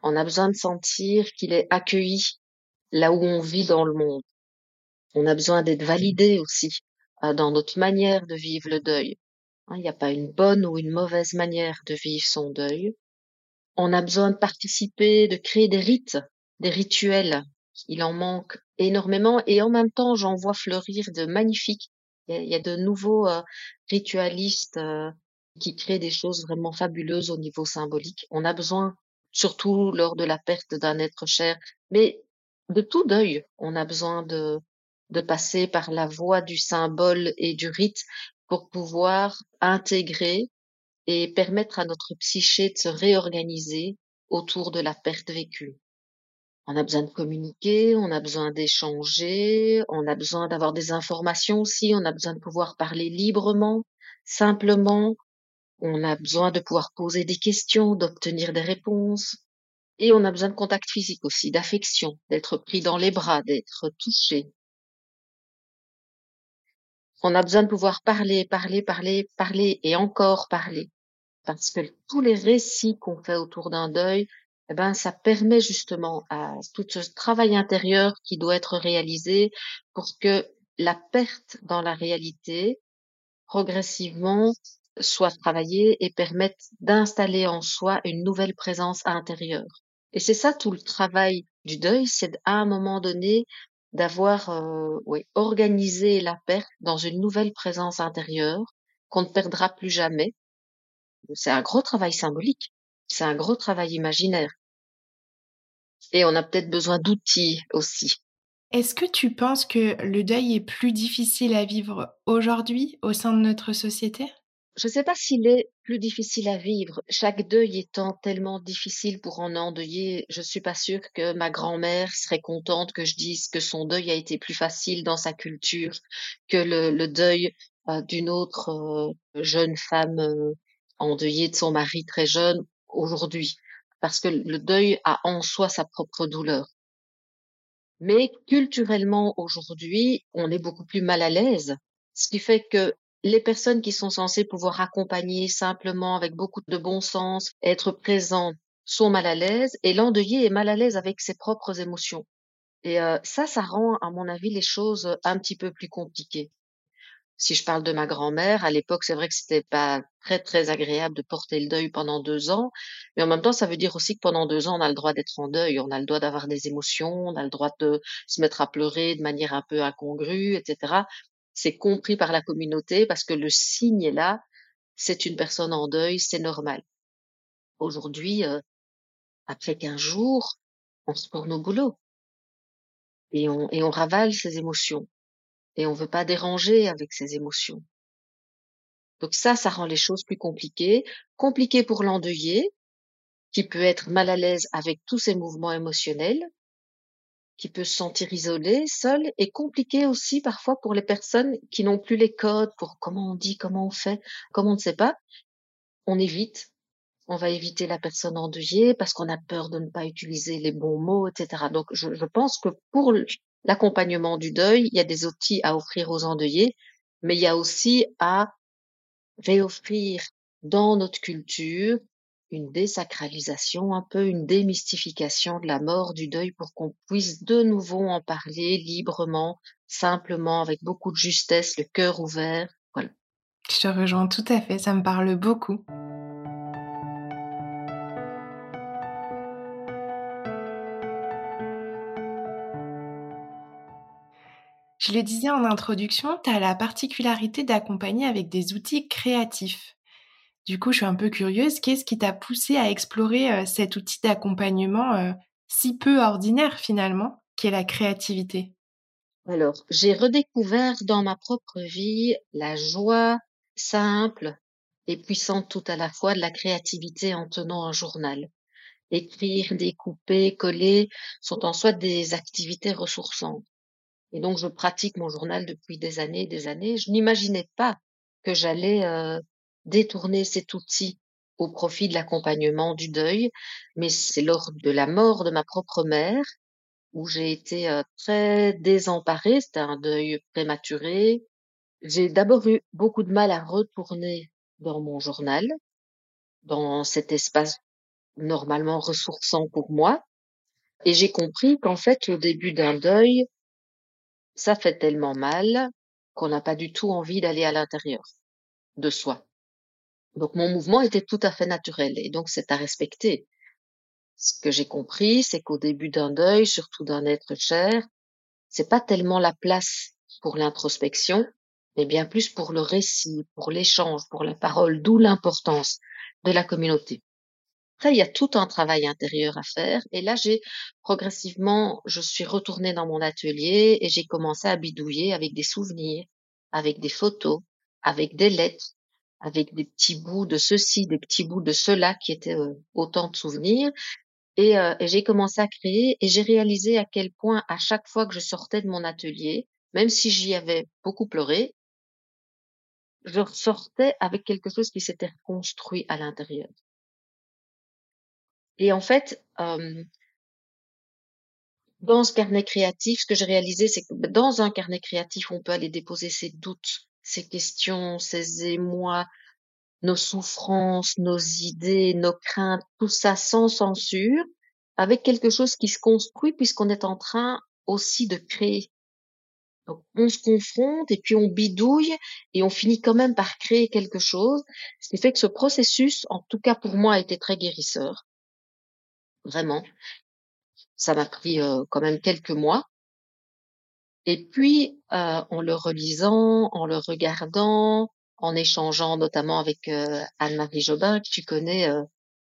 On 0.04 0.16
a 0.16 0.24
besoin 0.24 0.50
de 0.50 0.56
sentir 0.56 1.26
qu'il 1.32 1.52
est 1.52 1.66
accueilli 1.72 2.22
là 2.92 3.12
où 3.12 3.24
on 3.24 3.40
vit 3.40 3.66
dans 3.66 3.86
le 3.86 3.94
monde. 3.94 4.22
On 5.16 5.26
a 5.26 5.34
besoin 5.34 5.64
d'être 5.64 5.82
validé 5.82 6.38
aussi 6.38 6.78
euh, 7.24 7.34
dans 7.34 7.50
notre 7.50 7.80
manière 7.80 8.28
de 8.28 8.36
vivre 8.36 8.70
le 8.70 8.82
deuil. 8.82 9.18
Hein, 9.66 9.78
il 9.78 9.82
n'y 9.82 9.90
a 9.90 9.94
pas 9.94 10.12
une 10.12 10.32
bonne 10.32 10.64
ou 10.64 10.78
une 10.78 10.92
mauvaise 10.92 11.34
manière 11.34 11.82
de 11.88 11.96
vivre 11.96 12.24
son 12.24 12.52
deuil. 12.52 12.94
On 13.78 13.92
a 13.92 14.04
besoin 14.04 14.30
de 14.30 14.38
participer, 14.38 15.28
de 15.28 15.38
créer 15.38 15.68
des 15.68 15.80
rites, 15.80 16.20
des 16.60 16.70
rituels. 16.70 17.42
Il 17.88 18.04
en 18.04 18.14
manque 18.14 18.60
énormément 18.78 19.42
et 19.48 19.60
en 19.64 19.72
même 19.72 19.90
temps, 19.90 20.14
j'en 20.14 20.36
vois 20.36 20.54
fleurir 20.54 21.06
de 21.16 21.26
magnifiques. 21.26 21.90
Il 22.28 22.48
y 22.48 22.54
a, 22.54 22.60
de 22.60 22.76
nouveaux 22.76 23.28
euh, 23.28 23.42
ritualistes 23.90 24.78
euh, 24.78 25.10
qui 25.60 25.76
créent 25.76 26.00
des 26.00 26.12
choses 26.12 26.44
vraiment 26.48 26.72
fabuleuses 26.72 27.30
au 27.30 27.38
niveau 27.38 27.66
symbolique. 27.66 28.26
On 28.32 28.46
a 28.46 28.54
besoin, 28.54 28.96
surtout 29.32 29.92
lors 29.92 30.16
de 30.16 30.24
la 30.24 30.38
perte 30.38 30.76
d'un 30.76 31.00
être 31.00 31.26
cher, 31.26 31.58
mais 31.92 32.22
de 32.70 32.82
tout 32.82 33.06
deuil, 33.06 33.44
on 33.58 33.76
a 33.76 33.86
besoin 33.86 34.24
de, 34.24 34.60
de 35.10 35.22
passer 35.22 35.68
par 35.68 35.92
la 35.92 36.08
voie 36.08 36.42
du 36.42 36.58
symbole 36.58 37.34
et 37.38 37.54
du 37.54 37.70
rite 37.70 38.04
pour 38.48 38.70
pouvoir 38.70 39.42
intégrer 39.62 40.50
et 41.08 41.34
permettre 41.34 41.80
à 41.80 41.86
notre 41.86 42.16
psyché 42.16 42.70
de 42.70 42.78
se 42.78 42.90
réorganiser 42.90 43.98
autour 44.30 44.72
de 44.72 44.80
la 44.80 44.94
perte 44.96 45.32
vécue. 45.32 45.78
On 46.68 46.76
a 46.76 46.84
besoin 46.84 47.04
de 47.04 47.12
communiquer, 47.12 47.96
on 47.96 48.12
a 48.12 48.20
besoin 48.20 48.52
d'échanger, 48.52 49.84
on 49.88 50.08
a 50.08 50.16
besoin 50.16 50.48
d'avoir 50.48 50.74
des 50.74 50.92
informations 50.92 51.62
aussi, 51.62 51.94
on 51.94 52.04
a 52.06 52.12
besoin 52.12 52.34
de 52.34 52.40
pouvoir 52.40 52.76
parler 52.76 53.10
librement, 53.10 53.84
simplement, 54.24 55.16
on 55.80 56.04
a 56.04 56.16
besoin 56.16 56.52
de 56.52 56.60
pouvoir 56.60 56.92
poser 56.96 57.26
des 57.26 57.38
questions, 57.38 57.96
d'obtenir 57.96 58.54
des 58.54 58.62
réponses, 58.62 59.38
et 60.00 60.12
on 60.12 60.24
a 60.26 60.32
besoin 60.32 60.50
de 60.50 60.56
contact 60.56 60.90
physique 60.90 61.24
aussi, 61.24 61.52
d'affection, 61.52 62.20
d'être 62.30 62.58
pris 62.58 62.82
dans 62.82 62.98
les 62.98 63.12
bras, 63.12 63.42
d'être 63.44 63.92
touché. 64.00 64.52
On 67.24 67.34
a 67.34 67.42
besoin 67.42 67.64
de 67.64 67.70
pouvoir 67.70 68.02
parler, 68.04 68.46
parler, 68.46 68.82
parler, 68.82 69.30
parler 69.38 69.80
et 69.84 69.96
encore 69.96 70.48
parler 70.50 70.90
parce 71.46 71.70
que 71.70 71.82
tous 72.10 72.22
les 72.22 72.36
récits 72.36 72.98
qu'on 73.00 73.24
fait 73.24 73.36
autour 73.36 73.70
d'un 73.70 73.90
deuil, 73.90 74.28
eh 74.70 74.74
ben, 74.74 74.94
ça 74.94 75.12
permet 75.12 75.62
justement 75.62 76.26
à 76.30 76.56
tout 76.74 76.86
ce 76.90 77.00
travail 77.14 77.56
intérieur 77.56 78.16
qui 78.24 78.38
doit 78.38 78.56
être 78.56 78.78
réalisé 78.78 79.52
pour 79.94 80.08
que 80.20 80.46
la 80.78 81.00
perte 81.12 81.58
dans 81.62 81.82
la 81.82 81.94
réalité, 81.94 82.80
progressivement, 83.46 84.54
soit 85.00 85.32
travaillée 85.40 85.98
et 86.00 86.12
permette 86.12 86.60
d'installer 86.80 87.48
en 87.48 87.62
soi 87.62 88.02
une 88.06 88.24
nouvelle 88.24 88.56
présence 88.56 89.02
intérieure. 89.06 89.84
Et 90.14 90.20
c'est 90.20 90.34
ça 90.34 90.54
tout 90.54 90.72
le 90.72 90.80
travail 90.80 91.46
du 91.66 91.78
deuil, 91.78 92.08
c'est 92.08 92.40
à 92.46 92.54
un 92.54 92.66
moment 92.66 93.02
donné 93.02 93.46
d'avoir 93.94 94.50
euh, 94.50 94.98
organisé 95.36 96.22
la 96.22 96.38
perte 96.46 96.70
dans 96.82 96.98
une 96.98 97.20
nouvelle 97.20 97.54
présence 97.54 98.00
intérieure 98.00 98.64
qu'on 99.10 99.24
ne 99.24 99.28
perdra 99.30 99.70
plus 99.70 99.90
jamais 99.90 100.34
c'est 101.34 101.52
un 101.52 101.62
gros 101.62 101.82
travail 101.82 102.14
symbolique, 102.14 102.72
c'est 103.08 103.24
un 103.24 103.36
gros 103.36 103.56
travail 103.56 103.94
imaginaire. 103.94 104.52
Et 106.12 106.24
on 106.26 106.36
a 106.36 106.44
peut-être 106.44 106.70
besoin 106.70 107.00
d'outils 107.00 107.62
aussi. 107.74 108.18
Est-ce 108.72 108.94
que 108.94 109.10
tu 109.10 109.34
penses 109.34 109.66
que 109.66 110.02
le 110.04 110.24
deuil 110.24 110.56
est 110.56 110.62
plus 110.62 110.92
difficile 110.92 111.56
à 111.56 111.66
vivre 111.66 112.16
aujourd'hui 112.26 113.00
au 113.02 113.14
sein 113.14 113.34
de 113.34 113.40
notre 113.40 113.74
société? 113.74 114.32
Je 114.76 114.88
ne 114.88 114.92
sais 114.92 115.04
pas 115.04 115.16
s'il 115.16 115.48
est 115.48 115.70
plus 115.84 116.00
difficile 116.00 116.50
à 116.50 116.58
vivre. 116.58 117.02
Chaque 117.10 117.48
deuil 117.48 117.80
étant 117.80 118.12
tellement 118.22 118.60
difficile 118.60 119.22
pour 119.22 119.40
en 119.40 119.56
endeuiller, 119.56 120.26
je 120.28 120.42
suis 120.42 120.60
pas 120.60 120.74
sûre 120.74 121.00
que 121.14 121.32
ma 121.32 121.50
grand-mère 121.50 122.12
serait 122.14 122.42
contente 122.42 122.92
que 122.92 123.06
je 123.06 123.16
dise 123.16 123.48
que 123.48 123.62
son 123.62 123.86
deuil 123.86 124.12
a 124.12 124.16
été 124.16 124.38
plus 124.38 124.54
facile 124.54 125.06
dans 125.06 125.16
sa 125.16 125.32
culture 125.32 125.94
que 126.50 126.58
le, 126.58 127.08
deuil 127.08 127.54
euh, 127.88 128.02
d'une 128.02 128.30
autre 128.30 128.70
euh, 128.70 129.42
jeune 129.42 129.78
femme 129.78 130.20
euh, 130.20 130.54
endeuillée 131.00 131.48
de 131.48 131.56
son 131.56 131.72
mari 131.72 132.04
très 132.04 132.26
jeune 132.26 132.60
aujourd'hui, 132.90 133.56
parce 134.02 134.20
que 134.20 134.28
le 134.28 134.60
deuil 134.60 135.00
a 135.06 135.22
en 135.24 135.42
soi 135.42 135.70
sa 135.70 135.86
propre 135.86 136.28
douleur. 136.28 136.68
Mais 138.02 138.30
culturellement 138.48 139.34
aujourd'hui, 139.38 140.26
on 140.34 140.52
est 140.52 140.60
beaucoup 140.60 140.86
plus 140.86 141.02
mal 141.02 141.22
à 141.22 141.30
l'aise, 141.30 141.78
ce 142.14 142.28
qui 142.28 142.40
fait 142.40 142.66
que 142.70 142.94
les 143.26 143.42
personnes 143.42 143.82
qui 143.82 143.92
sont 143.92 144.10
censées 144.10 144.46
pouvoir 144.46 144.80
accompagner 144.80 145.48
simplement 145.48 146.16
avec 146.16 146.34
beaucoup 146.34 146.62
de 146.68 146.78
bon 146.78 147.02
sens, 147.02 147.52
être 147.62 147.92
présentes, 147.92 148.56
sont 148.86 149.10
mal 149.10 149.26
à 149.26 149.36
l'aise 149.36 149.78
et 149.84 149.94
l'endeuillé 149.94 150.46
est 150.46 150.52
mal 150.52 150.70
à 150.70 150.76
l'aise 150.76 150.96
avec 150.96 151.20
ses 151.20 151.34
propres 151.34 151.80
émotions. 151.82 152.26
Et 152.84 153.02
euh, 153.02 153.18
ça, 153.24 153.48
ça 153.48 153.62
rend, 153.62 153.98
à 154.02 154.12
mon 154.12 154.28
avis, 154.30 154.52
les 154.52 154.62
choses 154.62 155.18
un 155.24 155.40
petit 155.40 155.58
peu 155.58 155.72
plus 155.72 155.90
compliquées 155.90 156.52
si 157.38 157.56
je 157.56 157.64
parle 157.66 157.84
de 157.84 157.92
ma 157.92 158.08
grand-mère, 158.08 158.64
à 158.64 158.72
l'époque, 158.72 159.04
c'est 159.04 159.14
vrai 159.16 159.28
que 159.28 159.36
c'était 159.36 159.64
pas 159.64 160.02
très, 160.22 160.40
très 160.40 160.70
agréable 160.70 161.16
de 161.16 161.22
porter 161.22 161.60
le 161.60 161.68
deuil 161.68 161.90
pendant 161.90 162.22
deux 162.22 162.50
ans, 162.50 162.72
mais 163.18 163.24
en 163.24 163.28
même 163.28 163.42
temps, 163.42 163.52
ça 163.52 163.66
veut 163.66 163.78
dire 163.78 163.96
aussi 163.96 164.16
que 164.16 164.22
pendant 164.22 164.46
deux 164.46 164.68
ans, 164.68 164.78
on 164.78 164.82
a 164.82 164.88
le 164.88 164.94
droit 164.94 165.14
d'être 165.14 165.38
en 165.40 165.48
deuil, 165.48 165.80
on 165.80 165.92
a 165.92 166.00
le 166.00 166.06
droit 166.06 166.20
d'avoir 166.20 166.48
des 166.48 166.68
émotions, 166.68 167.14
on 167.14 167.36
a 167.36 167.44
le 167.44 167.50
droit 167.50 167.72
de 167.80 168.02
se 168.28 168.42
mettre 168.42 168.62
à 168.62 168.72
pleurer 168.72 169.16
de 169.16 169.22
manière 169.22 169.54
un 169.54 169.64
peu 169.68 169.82
incongrue, 169.82 170.56
etc. 170.56 171.04
C'est 171.56 171.78
compris 171.78 172.18
par 172.18 172.32
la 172.32 172.44
communauté 172.44 173.08
parce 173.08 173.24
que 173.24 173.34
le 173.34 173.50
signe 173.50 174.04
est 174.04 174.12
là, 174.12 174.44
c'est 174.96 175.26
une 175.26 175.36
personne 175.36 175.74
en 175.74 175.88
deuil, 175.88 176.20
c'est 176.20 176.40
normal. 176.40 176.84
Aujourd'hui, 177.80 178.44
euh, 178.44 178.60
après 179.48 179.78
15 179.78 180.00
jours, 180.00 180.60
on 181.08 181.16
se 181.16 181.30
tourne 181.30 181.52
au 181.54 181.62
boulot 181.62 181.98
et 183.32 183.50
on, 183.50 183.70
et 183.72 183.82
on 183.82 183.90
ravale 183.90 184.34
ses 184.34 184.58
émotions 184.58 185.08
et 185.76 185.86
on 185.86 185.94
veut 185.94 186.08
pas 186.08 186.26
déranger 186.26 186.88
avec 186.88 187.14
ses 187.14 187.36
émotions. 187.36 187.84
Donc 189.20 189.34
ça, 189.34 189.56
ça 189.56 189.70
rend 189.70 189.86
les 189.86 189.96
choses 189.96 190.24
plus 190.24 190.38
compliquées. 190.38 191.04
Compliquées 191.38 191.84
pour 191.84 192.04
l'endeuillé, 192.04 192.70
qui 193.52 193.64
peut 193.64 193.82
être 193.82 194.10
mal 194.10 194.30
à 194.30 194.36
l'aise 194.36 194.68
avec 194.74 195.00
tous 195.06 195.20
ses 195.20 195.36
mouvements 195.36 195.72
émotionnels, 195.72 196.44
qui 197.58 197.70
peut 197.70 197.84
se 197.84 197.96
sentir 197.96 198.32
isolé, 198.34 198.86
seul, 198.88 199.32
et 199.38 199.50
compliqué 199.50 200.06
aussi 200.06 200.42
parfois 200.42 200.80
pour 200.82 200.94
les 200.94 201.02
personnes 201.02 201.58
qui 201.72 201.84
n'ont 201.84 202.00
plus 202.00 202.18
les 202.18 202.34
codes 202.34 202.72
pour 202.78 202.98
comment 203.00 203.32
on 203.32 203.36
dit, 203.36 203.58
comment 203.58 203.88
on 203.88 203.92
fait, 203.92 204.20
comment 204.52 204.72
on 204.72 204.76
ne 204.76 204.80
sait 204.80 204.96
pas. 204.96 205.16
On 206.06 206.20
évite, 206.20 206.68
on 207.28 207.38
va 207.38 207.50
éviter 207.50 207.88
la 207.88 207.98
personne 207.98 208.38
endeuillée 208.38 208.94
parce 208.94 209.14
qu'on 209.14 209.30
a 209.30 209.38
peur 209.38 209.70
de 209.70 209.80
ne 209.80 209.90
pas 209.90 210.06
utiliser 210.06 210.60
les 210.60 210.72
bons 210.72 211.00
mots, 211.00 211.28
etc. 211.28 211.66
Donc 211.72 211.88
je, 211.92 212.14
je 212.14 212.26
pense 212.26 212.60
que 212.60 212.70
pour 212.92 213.14
l'accompagnement 213.64 214.38
du 214.38 214.52
deuil, 214.52 214.90
il 214.92 214.98
y 214.98 215.00
a 215.00 215.06
des 215.06 215.26
outils 215.26 215.62
à 215.64 215.76
offrir 215.76 216.12
aux 216.12 216.24
endeuillés, 216.24 216.76
mais 217.22 217.36
il 217.36 217.42
y 217.42 217.48
a 217.48 217.58
aussi 217.58 218.06
à 218.20 218.54
réoffrir 219.44 220.22
dans 220.62 220.98
notre 220.98 221.20
culture 221.20 222.00
une 222.52 222.72
désacralisation, 222.72 223.94
un 223.94 224.06
peu 224.10 224.28
une 224.28 224.46
démystification 224.46 225.60
de 225.60 225.68
la 225.68 225.80
mort, 225.80 226.14
du 226.14 226.28
deuil, 226.28 226.52
pour 226.52 226.74
qu'on 226.74 226.96
puisse 227.08 227.44
de 227.44 227.64
nouveau 227.64 228.08
en 228.08 228.22
parler 228.22 228.78
librement, 228.78 229.60
simplement, 229.88 230.62
avec 230.62 230.84
beaucoup 230.84 231.12
de 231.12 231.18
justesse, 231.18 231.78
le 231.78 231.86
cœur 231.86 232.20
ouvert. 232.20 232.70
Voilà. 232.94 233.10
Je 233.70 233.80
te 233.80 233.88
rejoins 233.88 234.28
tout 234.28 234.46
à 234.48 234.62
fait, 234.62 234.78
ça 234.78 234.94
me 234.94 235.04
parle 235.04 235.36
beaucoup. 235.36 235.84
Je 244.98 245.12
le 245.12 245.22
disais 245.22 245.52
en 245.52 245.64
introduction, 245.66 246.40
tu 246.44 246.50
as 246.50 246.60
la 246.60 246.74
particularité 246.74 247.64
d'accompagner 247.64 248.26
avec 248.26 248.50
des 248.50 248.74
outils 248.74 249.08
créatifs. 249.08 249.96
Du 250.66 250.80
coup, 250.80 250.92
je 250.92 250.98
suis 250.98 251.06
un 251.06 251.16
peu 251.16 251.30
curieuse, 251.30 251.80
qu'est-ce 251.80 252.06
qui 252.06 252.18
t'a 252.18 252.34
poussé 252.34 252.76
à 252.76 252.90
explorer 252.90 253.52
euh, 253.52 253.66
cet 253.66 253.96
outil 253.98 254.20
d'accompagnement 254.24 255.14
euh, 255.14 255.32
si 255.68 255.96
peu 255.96 256.20
ordinaire 256.20 256.80
finalement, 256.80 257.44
qui 257.56 257.68
est 257.68 257.72
la 257.72 257.84
créativité? 257.84 258.74
Alors, 259.48 259.86
j'ai 259.92 260.14
redécouvert 260.14 260.96
dans 261.04 261.22
ma 261.22 261.36
propre 261.36 261.80
vie 261.82 262.36
la 262.54 262.76
joie 262.76 263.38
simple 263.76 264.58
et 265.06 265.22
puissante 265.22 265.70
tout 265.70 265.84
à 265.86 265.96
la 265.96 266.10
fois 266.10 266.34
de 266.34 266.40
la 266.40 266.50
créativité 266.50 267.36
en 267.36 267.48
tenant 267.48 267.86
un 267.86 267.92
journal. 267.92 268.50
Écrire, 269.12 269.76
découper, 269.76 270.56
coller 270.56 271.10
sont 271.42 271.64
en 271.64 271.74
soi 271.74 271.92
des 271.92 272.34
activités 272.34 272.92
ressourçantes. 272.92 273.64
Et 274.32 274.40
donc, 274.40 274.58
je 274.58 274.68
pratique 274.68 275.18
mon 275.18 275.30
journal 275.30 275.68
depuis 275.68 276.00
des 276.00 276.18
années 276.18 276.44
et 276.44 276.48
des 276.48 276.68
années. 276.68 276.98
Je 276.98 277.12
n'imaginais 277.12 277.70
pas 277.76 277.98
que 278.44 278.56
j'allais 278.56 279.06
euh, 279.06 279.40
détourner 279.86 280.44
cet 280.44 280.74
outil 280.74 281.20
au 281.58 281.72
profit 281.72 282.10
de 282.10 282.14
l'accompagnement 282.14 282.96
du 282.96 283.10
deuil, 283.10 283.50
mais 283.96 284.10
c'est 284.10 284.42
lors 284.42 284.72
de 284.74 284.92
la 284.92 285.08
mort 285.08 285.44
de 285.44 285.52
ma 285.52 285.64
propre 285.64 286.04
mère 286.04 286.44
où 287.14 287.28
j'ai 287.28 287.52
été 287.52 287.90
euh, 287.90 288.04
très 288.18 288.74
désemparée. 288.74 289.62
C'était 289.62 289.80
un 289.80 289.98
deuil 289.98 290.40
prématuré. 290.54 291.44
J'ai 292.02 292.30
d'abord 292.30 292.68
eu 292.68 292.82
beaucoup 292.94 293.24
de 293.24 293.32
mal 293.32 293.52
à 293.52 293.64
retourner 293.64 294.52
dans 294.80 295.02
mon 295.02 295.20
journal, 295.20 295.66
dans 296.64 297.04
cet 297.04 297.32
espace 297.32 297.78
normalement 298.38 299.00
ressourçant 299.00 299.68
pour 299.70 299.92
moi. 299.92 300.24
Et 301.06 301.14
j'ai 301.14 301.32
compris 301.32 301.80
qu'en 301.80 301.96
fait, 301.96 302.30
au 302.30 302.38
début 302.38 302.74
d'un 302.74 302.96
deuil, 302.96 303.46
ça 304.56 304.76
fait 304.76 304.98
tellement 304.98 305.36
mal 305.36 305.90
qu'on 306.34 306.50
n'a 306.50 306.62
pas 306.62 306.76
du 306.76 306.92
tout 306.92 307.12
envie 307.12 307.42
d'aller 307.42 307.64
à 307.64 307.72
l'intérieur 307.72 308.24
de 308.98 309.10
soi. 309.10 309.45
Donc 310.36 310.56
mon 310.56 310.70
mouvement 310.70 311.02
était 311.02 311.22
tout 311.22 311.40
à 311.42 311.52
fait 311.52 311.66
naturel 311.66 312.14
et 312.18 312.30
donc 312.30 312.50
c'est 312.50 312.72
à 312.72 312.76
respecter. 312.76 313.48
Ce 314.38 314.60
que 314.62 314.72
j'ai 314.72 314.88
compris, 314.88 315.44
c'est 315.44 315.62
qu'au 315.62 315.78
début 315.78 316.10
d'un 316.10 316.30
deuil, 316.30 316.68
surtout 316.68 317.06
d'un 317.06 317.26
être 317.26 317.56
cher, 317.56 318.06
c'est 318.70 318.90
pas 318.90 319.00
tellement 319.00 319.40
la 319.40 319.54
place 319.54 320.12
pour 320.42 320.58
l'introspection, 320.58 321.46
mais 321.96 322.06
bien 322.06 322.26
plus 322.26 322.50
pour 322.50 322.74
le 322.74 322.82
récit, 322.82 323.46
pour 323.56 323.72
l'échange, 323.72 324.24
pour 324.30 324.44
la 324.44 324.54
parole, 324.54 325.02
d'où 325.02 325.18
l'importance 325.18 326.00
de 326.44 326.52
la 326.52 326.64
communauté. 326.64 327.22
Après, 327.98 328.12
il 328.12 328.18
y 328.18 328.22
a 328.22 328.28
tout 328.28 328.50
un 328.56 328.68
travail 328.68 329.08
intérieur 329.08 329.58
à 329.58 329.64
faire. 329.64 330.02
Et 330.12 330.22
là, 330.22 330.36
j'ai 330.36 330.60
progressivement, 331.02 332.02
je 332.06 332.20
suis 332.20 332.44
retournée 332.44 332.94
dans 332.94 333.08
mon 333.08 333.22
atelier 333.22 333.98
et 334.02 334.10
j'ai 334.10 334.26
commencé 334.26 334.68
à 334.68 334.76
bidouiller 334.76 335.34
avec 335.34 335.54
des 335.54 335.64
souvenirs, 335.64 336.26
avec 336.74 337.00
des 337.00 337.10
photos, 337.10 337.62
avec 338.02 338.36
des 338.36 338.50
lettres, 338.50 338.95
avec 339.40 339.74
des 339.74 339.86
petits 339.86 340.22
bouts 340.22 340.46
de 340.46 340.58
ceci, 340.58 341.08
des 341.08 341.20
petits 341.20 341.44
bouts 341.44 341.62
de 341.62 341.72
cela 341.72 342.16
qui 342.16 342.32
étaient 342.32 342.56
euh, 342.56 342.74
autant 342.94 343.30
de 343.30 343.36
souvenirs. 343.36 343.92
Et, 344.58 344.78
euh, 344.78 344.96
j'ai 345.02 345.24
commencé 345.24 345.62
à 345.62 345.68
créer 345.68 346.18
et 346.22 346.28
j'ai 346.28 346.42
réalisé 346.42 346.98
à 346.98 347.06
quel 347.06 347.32
point 347.34 347.64
à 347.68 347.78
chaque 347.78 348.08
fois 348.08 348.26
que 348.26 348.34
je 348.34 348.40
sortais 348.40 348.82
de 348.82 348.88
mon 348.88 349.04
atelier, 349.04 349.68
même 349.94 350.10
si 350.10 350.30
j'y 350.30 350.56
avais 350.56 350.88
beaucoup 351.04 351.28
pleuré, 351.28 351.76
je 353.26 353.40
ressortais 353.40 354.14
avec 354.20 354.44
quelque 354.44 354.70
chose 354.70 354.92
qui 354.92 355.02
s'était 355.02 355.32
construit 355.44 356.06
à 356.08 356.18
l'intérieur. 356.18 356.70
Et 358.78 358.92
en 358.92 359.02
fait, 359.02 359.44
euh, 359.60 360.04
dans 362.02 362.24
ce 362.24 362.34
carnet 362.34 362.64
créatif, 362.64 363.22
ce 363.22 363.26
que 363.26 363.36
j'ai 363.36 363.46
réalisé, 363.46 363.88
c'est 363.88 364.02
que 364.04 364.28
dans 364.28 364.62
un 364.62 364.70
carnet 364.70 365.00
créatif, 365.00 365.52
on 365.52 365.62
peut 365.62 365.72
aller 365.72 365.90
déposer 365.90 366.30
ses 366.30 366.52
doutes, 366.52 367.08
ses 367.26 367.48
questions, 367.48 368.20
ses 368.20 368.66
émois, 368.66 369.26
nos 370.04 370.16
souffrances, 370.16 371.18
nos 371.18 371.40
idées, 371.40 372.14
nos 372.14 372.34
craintes, 372.34 372.84
tout 373.00 373.10
ça 373.10 373.36
sans 373.36 373.68
censure, 373.68 374.44
avec 374.96 375.24
quelque 375.24 375.50
chose 375.50 375.76
qui 375.76 375.88
se 375.88 376.00
construit 376.00 376.54
puisqu'on 376.54 376.90
est 376.90 377.04
en 377.04 377.18
train 377.18 377.60
aussi 377.88 378.28
de 378.28 378.38
créer. 378.38 378.92
Donc, 379.88 380.04
on 380.16 380.30
se 380.30 380.40
confronte 380.40 381.12
et 381.12 381.18
puis 381.18 381.36
on 381.36 381.48
bidouille 381.48 382.16
et 382.54 382.64
on 382.64 382.70
finit 382.70 383.02
quand 383.02 383.14
même 383.14 383.36
par 383.36 383.58
créer 383.58 383.88
quelque 383.88 384.20
chose. 384.20 384.64
Ce 385.00 385.10
qui 385.10 385.18
fait 385.18 385.34
que 385.34 385.40
ce 385.40 385.48
processus, 385.48 386.26
en 386.30 386.46
tout 386.48 386.60
cas 386.60 386.76
pour 386.76 386.96
moi, 386.96 387.16
a 387.16 387.20
été 387.20 387.38
très 387.38 387.58
guérisseur. 387.58 388.26
Vraiment. 389.44 389.84
Ça 390.96 391.14
m'a 391.14 391.26
pris 391.26 391.60
euh, 391.60 391.84
quand 391.90 392.02
même 392.02 392.20
quelques 392.20 392.52
mois. 392.52 392.88
Et 394.26 394.46
puis, 394.46 395.00
euh, 395.12 395.44
en 395.50 395.62
le 395.62 395.76
relisant, 395.76 396.70
en 396.72 396.86
le 396.86 396.98
regardant, 396.98 398.10
en 398.38 398.56
échangeant 398.56 399.18
notamment 399.18 399.60
avec 399.60 399.88
euh, 399.88 400.22
Anne-Marie 400.40 400.82
Jobin, 400.82 401.20
que 401.20 401.30
tu 401.30 401.44
connais 401.44 401.90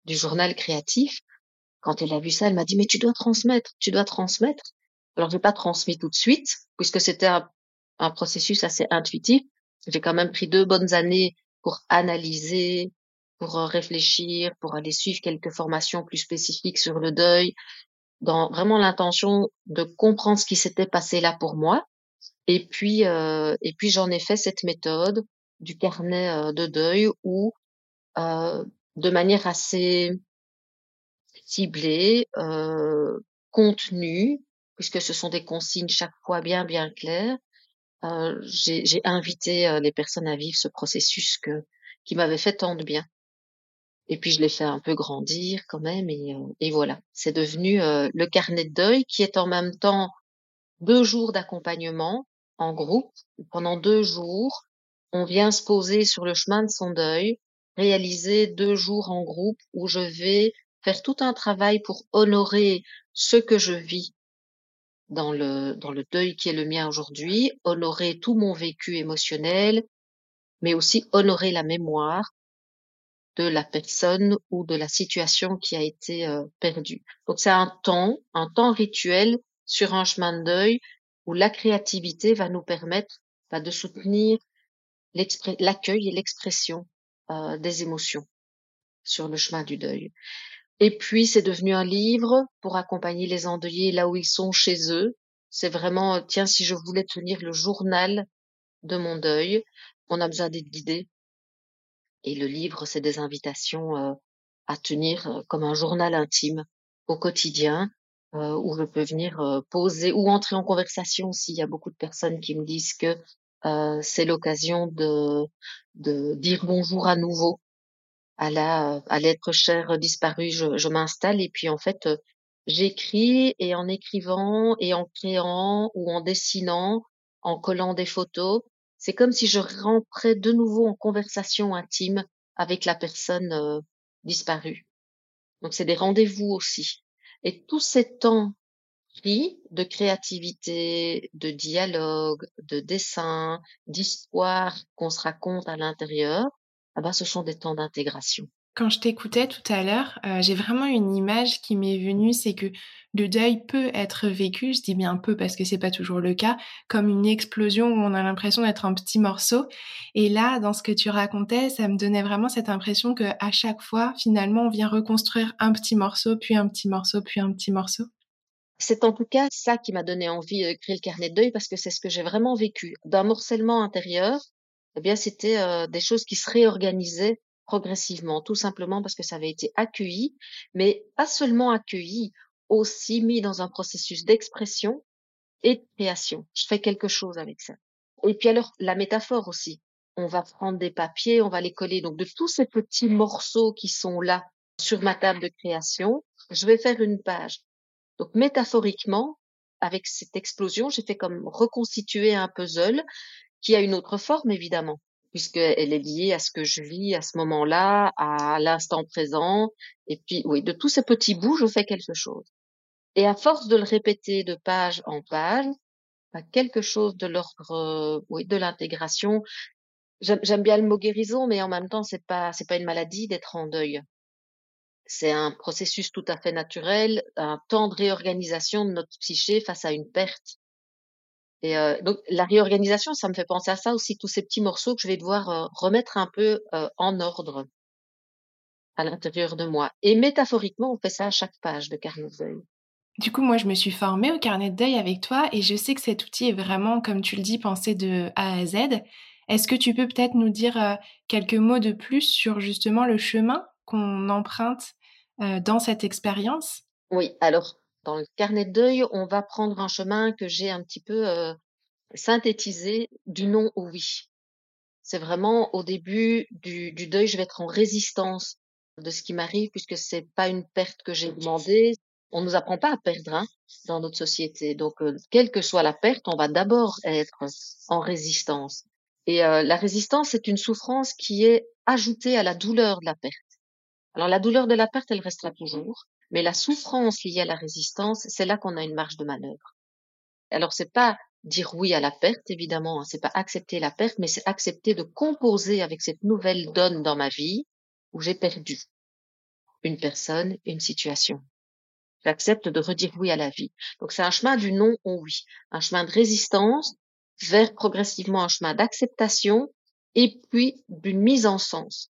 du 0.04 0.16
journal 0.16 0.54
créatif, 0.54 1.20
quand 1.80 2.02
elle 2.02 2.12
a 2.12 2.20
vu 2.20 2.30
ça, 2.30 2.48
elle 2.48 2.54
m'a 2.54 2.64
dit, 2.64 2.76
mais 2.76 2.86
tu 2.86 2.98
dois 2.98 3.12
transmettre, 3.12 3.72
tu 3.78 3.90
dois 3.90 4.04
transmettre. 4.04 4.72
Alors, 5.16 5.30
j'ai 5.30 5.38
pas 5.38 5.52
transmis 5.52 5.98
tout 5.98 6.08
de 6.08 6.14
suite, 6.14 6.48
puisque 6.76 7.00
c'était 7.00 7.26
un, 7.26 7.48
un, 7.98 8.10
processus 8.10 8.64
assez 8.64 8.86
intuitif. 8.90 9.42
J'ai 9.86 10.00
quand 10.00 10.14
même 10.14 10.30
pris 10.32 10.48
deux 10.48 10.64
bonnes 10.64 10.94
années 10.94 11.36
pour 11.62 11.80
analyser, 11.88 12.92
pour 13.38 13.54
réfléchir, 13.54 14.52
pour 14.60 14.74
aller 14.74 14.92
suivre 14.92 15.20
quelques 15.22 15.50
formations 15.50 16.04
plus 16.04 16.18
spécifiques 16.18 16.78
sur 16.78 16.98
le 16.98 17.12
deuil, 17.12 17.54
dans 18.20 18.50
vraiment 18.50 18.78
l'intention 18.78 19.48
de 19.66 19.84
comprendre 19.84 20.38
ce 20.38 20.46
qui 20.46 20.56
s'était 20.56 20.86
passé 20.86 21.20
là 21.20 21.36
pour 21.38 21.56
moi. 21.56 21.86
Et 22.46 22.66
puis, 22.66 23.04
euh, 23.04 23.56
et 23.62 23.74
puis 23.74 23.90
j'en 23.90 24.10
ai 24.10 24.18
fait 24.18 24.36
cette 24.36 24.64
méthode 24.64 25.24
du 25.60 25.76
carnet 25.76 26.30
euh, 26.30 26.52
de 26.52 26.66
deuil 26.66 27.08
où, 27.22 27.52
euh, 28.16 28.64
de 28.96 29.10
manière 29.10 29.46
assez 29.46 30.12
ciblée, 31.44 32.28
euh, 32.36 33.18
contenue, 33.50 34.40
puisque 34.76 35.00
ce 35.00 35.12
sont 35.12 35.28
des 35.28 35.44
consignes 35.44 35.88
chaque 35.88 36.14
fois 36.24 36.40
bien 36.40 36.64
bien 36.64 36.90
claires, 36.90 37.36
euh, 38.04 38.38
j'ai 38.42 39.00
invité 39.04 39.78
les 39.80 39.92
personnes 39.92 40.28
à 40.28 40.36
vivre 40.36 40.56
ce 40.56 40.68
processus 40.68 41.36
que 41.38 41.64
qui 42.04 42.14
m'avait 42.14 42.38
fait 42.38 42.54
tant 42.54 42.74
de 42.76 42.84
bien. 42.84 43.04
Et 44.08 44.18
puis 44.18 44.30
je 44.30 44.40
l'ai 44.40 44.48
fait 44.48 44.64
un 44.64 44.80
peu 44.80 44.94
grandir 44.94 45.62
quand 45.68 45.80
même 45.80 46.08
et, 46.08 46.34
euh, 46.34 46.46
et 46.60 46.70
voilà, 46.70 47.00
c'est 47.12 47.32
devenu 47.32 47.80
euh, 47.80 48.08
le 48.14 48.26
carnet 48.26 48.64
de 48.64 48.72
deuil 48.72 49.04
qui 49.04 49.22
est 49.22 49.36
en 49.36 49.46
même 49.46 49.76
temps 49.76 50.10
deux 50.80 51.04
jours 51.04 51.32
d'accompagnement 51.32 52.26
en 52.56 52.72
groupe. 52.72 53.12
Pendant 53.50 53.76
deux 53.76 54.02
jours, 54.02 54.64
on 55.12 55.24
vient 55.24 55.50
se 55.50 55.62
poser 55.62 56.04
sur 56.04 56.24
le 56.24 56.34
chemin 56.34 56.62
de 56.62 56.70
son 56.70 56.90
deuil, 56.90 57.38
réaliser 57.76 58.46
deux 58.46 58.74
jours 58.74 59.10
en 59.10 59.22
groupe 59.22 59.58
où 59.72 59.88
je 59.88 60.00
vais 60.00 60.52
faire 60.82 61.02
tout 61.02 61.16
un 61.20 61.32
travail 61.32 61.80
pour 61.80 62.04
honorer 62.12 62.82
ce 63.12 63.36
que 63.36 63.58
je 63.58 63.74
vis 63.74 64.14
dans 65.08 65.32
le, 65.32 65.74
dans 65.74 65.90
le 65.90 66.04
deuil 66.12 66.36
qui 66.36 66.48
est 66.48 66.54
le 66.54 66.66
mien 66.66 66.86
aujourd'hui, 66.88 67.52
honorer 67.64 68.18
tout 68.18 68.34
mon 68.34 68.52
vécu 68.52 68.96
émotionnel, 68.96 69.82
mais 70.60 70.74
aussi 70.74 71.04
honorer 71.12 71.50
la 71.50 71.62
mémoire 71.62 72.32
de 73.38 73.44
la 73.44 73.62
personne 73.62 74.36
ou 74.50 74.66
de 74.66 74.74
la 74.74 74.88
situation 74.88 75.56
qui 75.56 75.76
a 75.76 75.82
été 75.82 76.26
euh, 76.26 76.44
perdue. 76.58 77.02
Donc 77.26 77.38
c'est 77.38 77.50
un 77.50 77.72
temps, 77.84 78.18
un 78.34 78.50
temps 78.50 78.72
rituel 78.72 79.38
sur 79.64 79.94
un 79.94 80.04
chemin 80.04 80.36
de 80.38 80.44
deuil 80.44 80.80
où 81.24 81.34
la 81.34 81.48
créativité 81.48 82.34
va 82.34 82.48
nous 82.48 82.62
permettre 82.62 83.20
bah, 83.50 83.60
de 83.60 83.70
soutenir 83.70 84.38
l'accueil 85.14 86.08
et 86.08 86.12
l'expression 86.12 86.86
euh, 87.30 87.56
des 87.58 87.82
émotions 87.82 88.26
sur 89.04 89.28
le 89.28 89.36
chemin 89.36 89.62
du 89.62 89.78
deuil. 89.78 90.12
Et 90.80 90.96
puis 90.98 91.26
c'est 91.26 91.42
devenu 91.42 91.74
un 91.74 91.84
livre 91.84 92.44
pour 92.60 92.76
accompagner 92.76 93.26
les 93.26 93.46
endeuillés 93.46 93.92
là 93.92 94.08
où 94.08 94.16
ils 94.16 94.24
sont 94.24 94.50
chez 94.50 94.90
eux. 94.90 95.16
C'est 95.48 95.68
vraiment, 95.68 96.20
tiens, 96.22 96.46
si 96.46 96.64
je 96.64 96.74
voulais 96.74 97.04
tenir 97.04 97.38
le 97.40 97.52
journal 97.52 98.26
de 98.82 98.96
mon 98.96 99.16
deuil, 99.16 99.62
on 100.08 100.20
a 100.20 100.28
besoin 100.28 100.50
d'être 100.50 100.68
guidé 100.68 101.08
et 102.24 102.34
le 102.34 102.46
livre, 102.46 102.84
c'est 102.86 103.00
des 103.00 103.18
invitations 103.18 103.96
euh, 103.96 104.12
à 104.66 104.76
tenir 104.76 105.26
euh, 105.26 105.42
comme 105.48 105.64
un 105.64 105.74
journal 105.74 106.14
intime 106.14 106.64
au 107.06 107.16
quotidien, 107.16 107.90
euh, 108.34 108.54
où 108.56 108.76
je 108.76 108.84
peux 108.84 109.04
venir 109.04 109.62
poser 109.70 110.12
ou 110.12 110.28
entrer 110.28 110.56
en 110.56 110.62
conversation 110.62 111.32
s'il 111.32 111.56
y 111.56 111.62
a 111.62 111.66
beaucoup 111.66 111.90
de 111.90 111.96
personnes 111.96 112.40
qui 112.40 112.54
me 112.54 112.64
disent 112.64 112.92
que 112.94 113.16
c'est 114.02 114.24
l'occasion 114.24 114.86
de, 114.86 115.46
de 115.94 116.34
dire 116.34 116.64
bonjour 116.64 117.08
à 117.08 117.16
nouveau 117.16 117.60
à 118.36 118.50
la 118.50 119.02
à 119.08 119.18
l'être 119.18 119.50
cher 119.50 119.98
disparu. 119.98 120.50
Je, 120.50 120.76
je 120.76 120.88
m'installe 120.88 121.40
et 121.40 121.48
puis 121.48 121.68
en 121.68 121.78
fait 121.78 122.08
j'écris 122.68 123.54
et 123.58 123.74
en 123.74 123.88
écrivant 123.88 124.76
et 124.78 124.94
en 124.94 125.06
créant 125.14 125.90
ou 125.94 126.12
en 126.12 126.20
dessinant, 126.20 127.02
en 127.42 127.58
collant 127.58 127.94
des 127.94 128.06
photos, 128.06 128.62
c'est 128.98 129.14
comme 129.14 129.32
si 129.32 129.46
je 129.46 129.60
rentrais 129.60 130.34
de 130.34 130.52
nouveau 130.52 130.86
en 130.88 130.94
conversation 130.94 131.74
intime 131.74 132.24
avec 132.56 132.84
la 132.84 132.94
personne 132.94 133.52
euh, 133.52 133.80
disparue. 134.24 134.86
Donc 135.62 135.74
c'est 135.74 135.84
des 135.84 135.94
rendez-vous 135.94 136.50
aussi. 136.50 137.04
Et 137.44 137.64
tous 137.64 137.80
ces 137.80 138.18
temps 138.18 138.52
pris 139.16 139.60
de 139.70 139.84
créativité, 139.84 141.30
de 141.34 141.50
dialogue, 141.50 142.46
de 142.62 142.80
dessin, 142.80 143.60
d'histoire 143.86 144.76
qu'on 144.94 145.10
se 145.10 145.20
raconte 145.20 145.68
à 145.68 145.76
l'intérieur, 145.76 146.46
ah 146.94 147.00
ben, 147.00 147.12
ce 147.12 147.24
sont 147.24 147.42
des 147.42 147.58
temps 147.58 147.74
d'intégration. 147.74 148.48
Quand 148.78 148.90
je 148.90 149.00
t'écoutais 149.00 149.48
tout 149.48 149.72
à 149.72 149.82
l'heure, 149.82 150.20
euh, 150.24 150.40
j'ai 150.40 150.54
vraiment 150.54 150.86
une 150.86 151.16
image 151.16 151.60
qui 151.62 151.74
m'est 151.74 151.98
venue, 151.98 152.32
c'est 152.32 152.54
que 152.54 152.66
le 153.12 153.28
deuil 153.28 153.66
peut 153.66 153.90
être 153.92 154.28
vécu, 154.28 154.72
je 154.72 154.82
dis 154.82 154.94
bien 154.94 155.16
peu 155.16 155.36
parce 155.36 155.56
que 155.56 155.64
c'est 155.64 155.78
pas 155.78 155.90
toujours 155.90 156.20
le 156.20 156.32
cas, 156.34 156.56
comme 156.86 157.08
une 157.08 157.26
explosion 157.26 157.88
où 157.88 157.96
on 157.98 158.14
a 158.14 158.22
l'impression 158.22 158.62
d'être 158.62 158.84
un 158.84 158.94
petit 158.94 159.18
morceau. 159.18 159.66
Et 160.14 160.28
là, 160.28 160.60
dans 160.60 160.72
ce 160.72 160.84
que 160.84 160.92
tu 160.92 161.10
racontais, 161.10 161.70
ça 161.70 161.88
me 161.88 161.96
donnait 161.96 162.22
vraiment 162.22 162.48
cette 162.48 162.68
impression 162.68 163.16
que 163.16 163.24
à 163.40 163.50
chaque 163.50 163.82
fois, 163.82 164.14
finalement, 164.16 164.66
on 164.66 164.70
vient 164.70 164.86
reconstruire 164.86 165.54
un 165.58 165.72
petit 165.72 165.96
morceau, 165.96 166.36
puis 166.36 166.54
un 166.54 166.68
petit 166.68 166.88
morceau, 166.88 167.20
puis 167.20 167.40
un 167.40 167.52
petit 167.52 167.72
morceau. 167.72 168.04
C'est 168.78 169.02
en 169.02 169.12
tout 169.12 169.26
cas 169.28 169.48
ça 169.50 169.76
qui 169.76 169.92
m'a 169.92 170.04
donné 170.04 170.28
envie 170.28 170.62
de 170.62 170.78
créer 170.80 170.94
le 170.94 171.00
carnet 171.00 171.30
de 171.30 171.34
deuil 171.34 171.50
parce 171.50 171.66
que 171.66 171.74
c'est 171.74 171.90
ce 171.90 171.98
que 171.98 172.08
j'ai 172.08 172.22
vraiment 172.22 172.54
vécu. 172.54 172.94
D'un 173.04 173.24
morcellement 173.24 173.82
intérieur, 173.82 174.38
eh 174.96 175.00
bien, 175.00 175.16
c'était 175.16 175.58
euh, 175.58 175.88
des 175.88 175.98
choses 176.00 176.24
qui 176.24 176.36
se 176.36 176.48
réorganisaient 176.48 177.40
progressivement, 177.68 178.40
tout 178.40 178.54
simplement 178.54 179.02
parce 179.02 179.14
que 179.14 179.22
ça 179.22 179.36
avait 179.36 179.50
été 179.50 179.70
accueilli, 179.76 180.34
mais 180.74 181.04
pas 181.16 181.26
seulement 181.26 181.70
accueilli, 181.70 182.32
aussi 182.68 183.22
mis 183.22 183.40
dans 183.40 183.62
un 183.62 183.68
processus 183.68 184.24
d'expression 184.24 185.04
et 185.62 185.76
de 185.76 185.84
création. 185.96 186.46
Je 186.54 186.64
fais 186.66 186.80
quelque 186.80 187.08
chose 187.08 187.38
avec 187.38 187.60
ça. 187.60 187.74
Et 188.24 188.34
puis 188.34 188.48
alors, 188.48 188.72
la 188.80 188.94
métaphore 188.94 189.48
aussi. 189.48 189.80
On 190.16 190.26
va 190.26 190.42
prendre 190.42 190.78
des 190.78 190.90
papiers, 190.90 191.42
on 191.42 191.48
va 191.48 191.60
les 191.60 191.72
coller. 191.72 192.00
Donc, 192.00 192.16
de 192.16 192.26
tous 192.36 192.48
ces 192.48 192.66
petits 192.66 193.08
morceaux 193.08 193.72
qui 193.72 193.86
sont 193.86 194.20
là 194.20 194.44
sur 194.80 195.00
ma 195.00 195.14
table 195.14 195.40
de 195.40 195.48
création, 195.48 196.24
je 196.50 196.66
vais 196.66 196.78
faire 196.78 197.00
une 197.00 197.22
page. 197.22 197.60
Donc, 198.18 198.34
métaphoriquement, 198.34 199.38
avec 199.80 200.06
cette 200.06 200.34
explosion, 200.34 200.88
j'ai 200.88 201.02
fait 201.02 201.16
comme 201.16 201.46
reconstituer 201.46 202.34
un 202.34 202.48
puzzle 202.48 203.04
qui 203.60 203.76
a 203.76 203.80
une 203.80 203.94
autre 203.94 204.16
forme, 204.16 204.50
évidemment, 204.50 205.00
puisqu'elle 205.30 205.92
est 205.92 205.98
liée 205.98 206.32
à 206.32 206.38
ce 206.38 206.50
que 206.50 206.64
je 206.64 206.82
vis 206.82 207.14
à 207.14 207.20
ce 207.20 207.36
moment-là, 207.38 208.12
à 208.16 208.58
l'instant 208.60 209.04
présent. 209.04 209.70
Et 210.06 210.20
puis, 210.26 210.42
oui, 210.44 210.62
de 210.62 210.72
tous 210.72 210.88
ces 210.88 211.02
petits 211.02 211.34
bouts, 211.34 211.56
je 211.56 211.66
fais 211.66 211.84
quelque 211.84 212.14
chose. 212.14 212.46
Et 213.14 213.26
à 213.26 213.34
force 213.34 213.68
de 213.68 213.76
le 213.76 213.82
répéter 213.82 214.44
de 214.44 214.54
page 214.54 215.02
en 215.06 215.22
page, 215.22 215.66
bah, 216.32 216.42
quelque 216.52 216.82
chose 216.82 217.16
de 217.16 217.26
l'ordre, 217.26 217.70
euh, 217.70 218.20
oui, 218.28 218.44
de 218.44 218.56
l'intégration. 218.56 219.42
J'aime 220.20 220.62
bien 220.62 220.76
le 220.76 220.86
mot 220.86 220.98
guérison, 220.98 221.46
mais 221.46 221.62
en 221.62 221.68
même 221.68 221.88
temps, 221.88 222.02
c'est 222.02 222.24
pas, 222.24 222.52
c'est 222.52 222.68
pas 222.68 222.76
une 222.76 222.84
maladie 222.84 223.28
d'être 223.28 223.56
en 223.56 223.66
deuil. 223.66 224.02
C'est 225.06 225.30
un 225.30 225.52
processus 225.52 226.12
tout 226.12 226.24
à 226.28 226.36
fait 226.36 226.52
naturel, 226.52 227.22
un 227.36 227.60
temps 227.68 227.88
de 227.88 227.94
réorganisation 227.94 228.84
de 228.84 228.92
notre 228.92 229.16
psyché 229.20 229.60
face 229.60 229.84
à 229.84 229.92
une 229.92 230.10
perte. 230.10 230.58
Et 231.62 231.76
euh, 231.76 232.00
donc 232.02 232.18
la 232.28 232.44
réorganisation, 232.44 233.14
ça 233.14 233.28
me 233.28 233.34
fait 233.34 233.44
penser 233.44 233.70
à 233.70 233.76
ça 233.76 233.92
aussi, 233.92 234.16
tous 234.16 234.28
ces 234.28 234.42
petits 234.42 234.60
morceaux 234.60 234.94
que 234.94 235.02
je 235.02 235.08
vais 235.08 235.16
devoir 235.16 235.48
euh, 235.50 235.66
remettre 235.72 236.16
un 236.16 236.28
peu 236.32 236.60
euh, 236.74 236.88
en 236.96 237.20
ordre 237.20 237.66
à 238.96 239.04
l'intérieur 239.04 239.56
de 239.56 239.64
moi. 239.64 239.90
Et 240.02 240.14
métaphoriquement, 240.14 240.92
on 240.92 240.98
fait 240.98 241.10
ça 241.10 241.26
à 241.26 241.30
chaque 241.30 241.54
page 241.60 241.88
de 241.88 241.96
carnet 241.96 242.28
de 242.30 242.36
deuil. 242.36 242.56
Du 243.18 243.32
coup, 243.32 243.42
moi, 243.42 243.56
je 243.56 243.66
me 243.66 243.74
suis 243.74 243.90
formée 243.90 244.30
au 244.30 244.38
carnet 244.38 244.70
de 244.70 244.76
deuil 244.76 244.94
avec 244.96 245.20
toi 245.20 245.48
et 245.52 245.62
je 245.62 245.74
sais 245.74 245.94
que 245.94 246.00
cet 246.00 246.24
outil 246.24 246.48
est 246.48 246.52
vraiment, 246.52 247.00
comme 247.00 247.20
tu 247.20 247.34
le 247.34 247.42
dis, 247.42 247.58
pensé 247.58 247.96
de 247.96 248.30
A 248.36 248.58
à 248.58 248.66
Z. 248.66 249.02
Est-ce 249.48 249.66
que 249.66 249.74
tu 249.74 249.94
peux 249.94 250.06
peut-être 250.06 250.34
nous 250.34 250.50
dire 250.50 250.98
quelques 251.26 251.54
mots 251.54 251.80
de 251.80 251.92
plus 251.92 252.20
sur 252.20 252.60
justement 252.60 253.06
le 253.06 253.18
chemin 253.18 253.64
qu'on 253.86 254.28
emprunte 254.28 254.92
dans 255.38 255.80
cette 255.80 256.04
expérience? 256.04 256.82
Oui, 257.10 257.32
alors 257.40 257.80
dans 258.04 258.16
le 258.16 258.26
carnet 258.36 258.64
de 258.64 258.72
deuil, 258.72 259.04
on 259.10 259.26
va 259.26 259.42
prendre 259.42 259.78
un 259.80 259.88
chemin 259.88 260.32
que 260.32 260.48
j'ai 260.48 260.70
un 260.70 260.82
petit 260.82 261.00
peu 261.00 261.28
euh, 261.28 261.54
synthétisé 262.14 263.08
du 263.26 263.46
non 263.46 263.70
au 263.76 263.88
oui. 263.88 264.28
C'est 265.02 265.18
vraiment 265.18 265.74
au 265.74 265.82
début 265.82 266.46
du, 266.50 266.92
du, 266.92 267.06
deuil, 267.06 267.26
je 267.26 267.36
vais 267.36 267.44
être 267.44 267.60
en 267.60 267.66
résistance 267.66 268.56
de 268.98 269.10
ce 269.10 269.22
qui 269.22 269.32
m'arrive 269.32 269.70
puisque 269.70 269.96
c'est 269.96 270.28
pas 270.34 270.48
une 270.48 270.66
perte 270.68 271.02
que 271.02 271.14
j'ai 271.14 271.32
demandée. 271.32 271.94
On 272.30 272.42
nous 272.42 272.54
apprend 272.54 272.76
pas 272.76 272.92
à 272.92 272.98
perdre 272.98 273.34
hein, 273.34 273.46
dans 273.86 274.00
notre 274.00 274.18
société. 274.18 274.74
Donc, 274.74 275.00
euh, 275.00 275.16
quelle 275.30 275.50
que 275.50 275.62
soit 275.62 275.82
la 275.82 275.94
perte, 275.94 276.28
on 276.28 276.36
va 276.36 276.48
d'abord 276.48 276.98
être 277.04 277.44
en 277.88 278.00
résistance. 278.00 278.84
Et 279.26 279.44
euh, 279.44 279.62
la 279.62 279.76
résistance, 279.76 280.30
c'est 280.30 280.46
une 280.46 280.56
souffrance 280.56 281.14
qui 281.14 281.44
est 281.44 281.66
ajoutée 281.86 282.36
à 282.36 282.42
la 282.42 282.54
douleur 282.54 283.00
de 283.00 283.06
la 283.06 283.14
perte. 283.14 283.34
Alors, 284.14 284.28
la 284.28 284.40
douleur 284.40 284.66
de 284.66 284.74
la 284.74 284.86
perte, 284.86 285.10
elle 285.10 285.20
restera 285.20 285.52
toujours. 285.52 286.04
Mais 286.30 286.42
la 286.42 286.52
souffrance 286.52 287.24
liée 287.24 287.40
à 287.40 287.44
la 287.44 287.54
résistance, 287.54 288.26
c'est 288.28 288.44
là 288.44 288.58
qu'on 288.58 288.76
a 288.76 288.84
une 288.84 288.94
marge 288.94 289.16
de 289.16 289.24
manœuvre. 289.24 289.76
Alors 290.50 290.72
c'est 290.72 290.92
pas 290.92 291.18
dire 291.44 291.74
oui 291.74 291.94
à 291.94 292.00
la 292.00 292.10
perte, 292.10 292.50
évidemment, 292.50 293.00
hein, 293.00 293.04
c'est 293.04 293.20
pas 293.20 293.30
accepter 293.34 293.80
la 293.80 293.90
perte, 293.90 294.18
mais 294.18 294.26
c'est 294.26 294.46
accepter 294.46 294.94
de 294.94 295.02
composer 295.02 295.82
avec 295.82 296.02
cette 296.02 296.22
nouvelle 296.22 296.72
donne 296.72 297.02
dans 297.02 297.16
ma 297.16 297.28
vie 297.28 297.64
où 298.12 298.20
j'ai 298.20 298.34
perdu 298.34 298.78
une 299.82 299.98
personne, 299.98 300.56
une 300.64 300.80
situation. 300.80 301.40
J'accepte 302.24 302.68
de 302.68 302.80
redire 302.80 303.12
oui 303.18 303.30
à 303.30 303.36
la 303.36 303.50
vie. 303.50 303.72
Donc 304.00 304.12
c'est 304.12 304.22
un 304.22 304.30
chemin 304.30 304.56
du 304.56 304.72
non 304.72 304.96
au 305.04 305.20
oui, 305.22 305.44
un 305.70 305.80
chemin 305.80 306.04
de 306.04 306.10
résistance 306.10 306.96
vers 307.42 307.72
progressivement 307.74 308.42
un 308.42 308.48
chemin 308.48 308.74
d'acceptation 308.74 309.68
et 310.14 310.40
puis 310.50 310.84
d'une 310.88 311.20
mise 311.20 311.46
en 311.46 311.58
sens. 311.58 312.10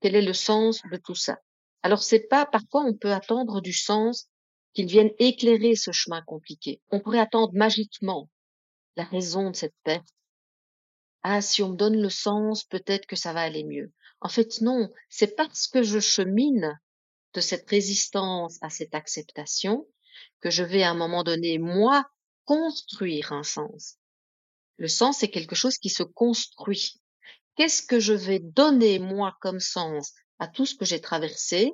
Quel 0.00 0.14
est 0.14 0.22
le 0.22 0.34
sens 0.34 0.82
de 0.90 0.96
tout 0.98 1.14
ça? 1.14 1.38
Alors 1.86 2.02
c'est 2.02 2.26
pas 2.26 2.46
parfois 2.46 2.82
on 2.82 2.94
peut 2.94 3.12
attendre 3.12 3.60
du 3.60 3.72
sens 3.72 4.28
qu'il 4.74 4.86
vienne 4.86 5.12
éclairer 5.20 5.76
ce 5.76 5.92
chemin 5.92 6.20
compliqué. 6.22 6.82
On 6.90 6.98
pourrait 6.98 7.20
attendre 7.20 7.52
magiquement 7.54 8.28
la 8.96 9.04
raison 9.04 9.52
de 9.52 9.56
cette 9.56 9.76
perte. 9.84 10.08
Ah, 11.22 11.40
si 11.40 11.62
on 11.62 11.68
me 11.68 11.76
donne 11.76 12.02
le 12.02 12.10
sens, 12.10 12.64
peut-être 12.64 13.06
que 13.06 13.14
ça 13.14 13.32
va 13.32 13.42
aller 13.42 13.62
mieux. 13.62 13.92
En 14.20 14.28
fait, 14.28 14.60
non, 14.62 14.90
c'est 15.10 15.36
parce 15.36 15.68
que 15.68 15.84
je 15.84 16.00
chemine 16.00 16.76
de 17.34 17.40
cette 17.40 17.70
résistance 17.70 18.58
à 18.62 18.68
cette 18.68 18.96
acceptation 18.96 19.86
que 20.40 20.50
je 20.50 20.64
vais 20.64 20.82
à 20.82 20.90
un 20.90 20.94
moment 20.94 21.22
donné, 21.22 21.58
moi, 21.58 22.04
construire 22.46 23.32
un 23.32 23.44
sens. 23.44 23.96
Le 24.76 24.88
sens, 24.88 25.18
c'est 25.18 25.30
quelque 25.30 25.54
chose 25.54 25.78
qui 25.78 25.90
se 25.90 26.02
construit. 26.02 27.00
Qu'est-ce 27.54 27.86
que 27.86 28.00
je 28.00 28.12
vais 28.12 28.40
donner, 28.40 28.98
moi, 28.98 29.36
comme 29.40 29.60
sens 29.60 30.14
à 30.38 30.46
tout 30.48 30.66
ce 30.66 30.74
que 30.74 30.84
j'ai 30.84 31.00
traversé 31.00 31.72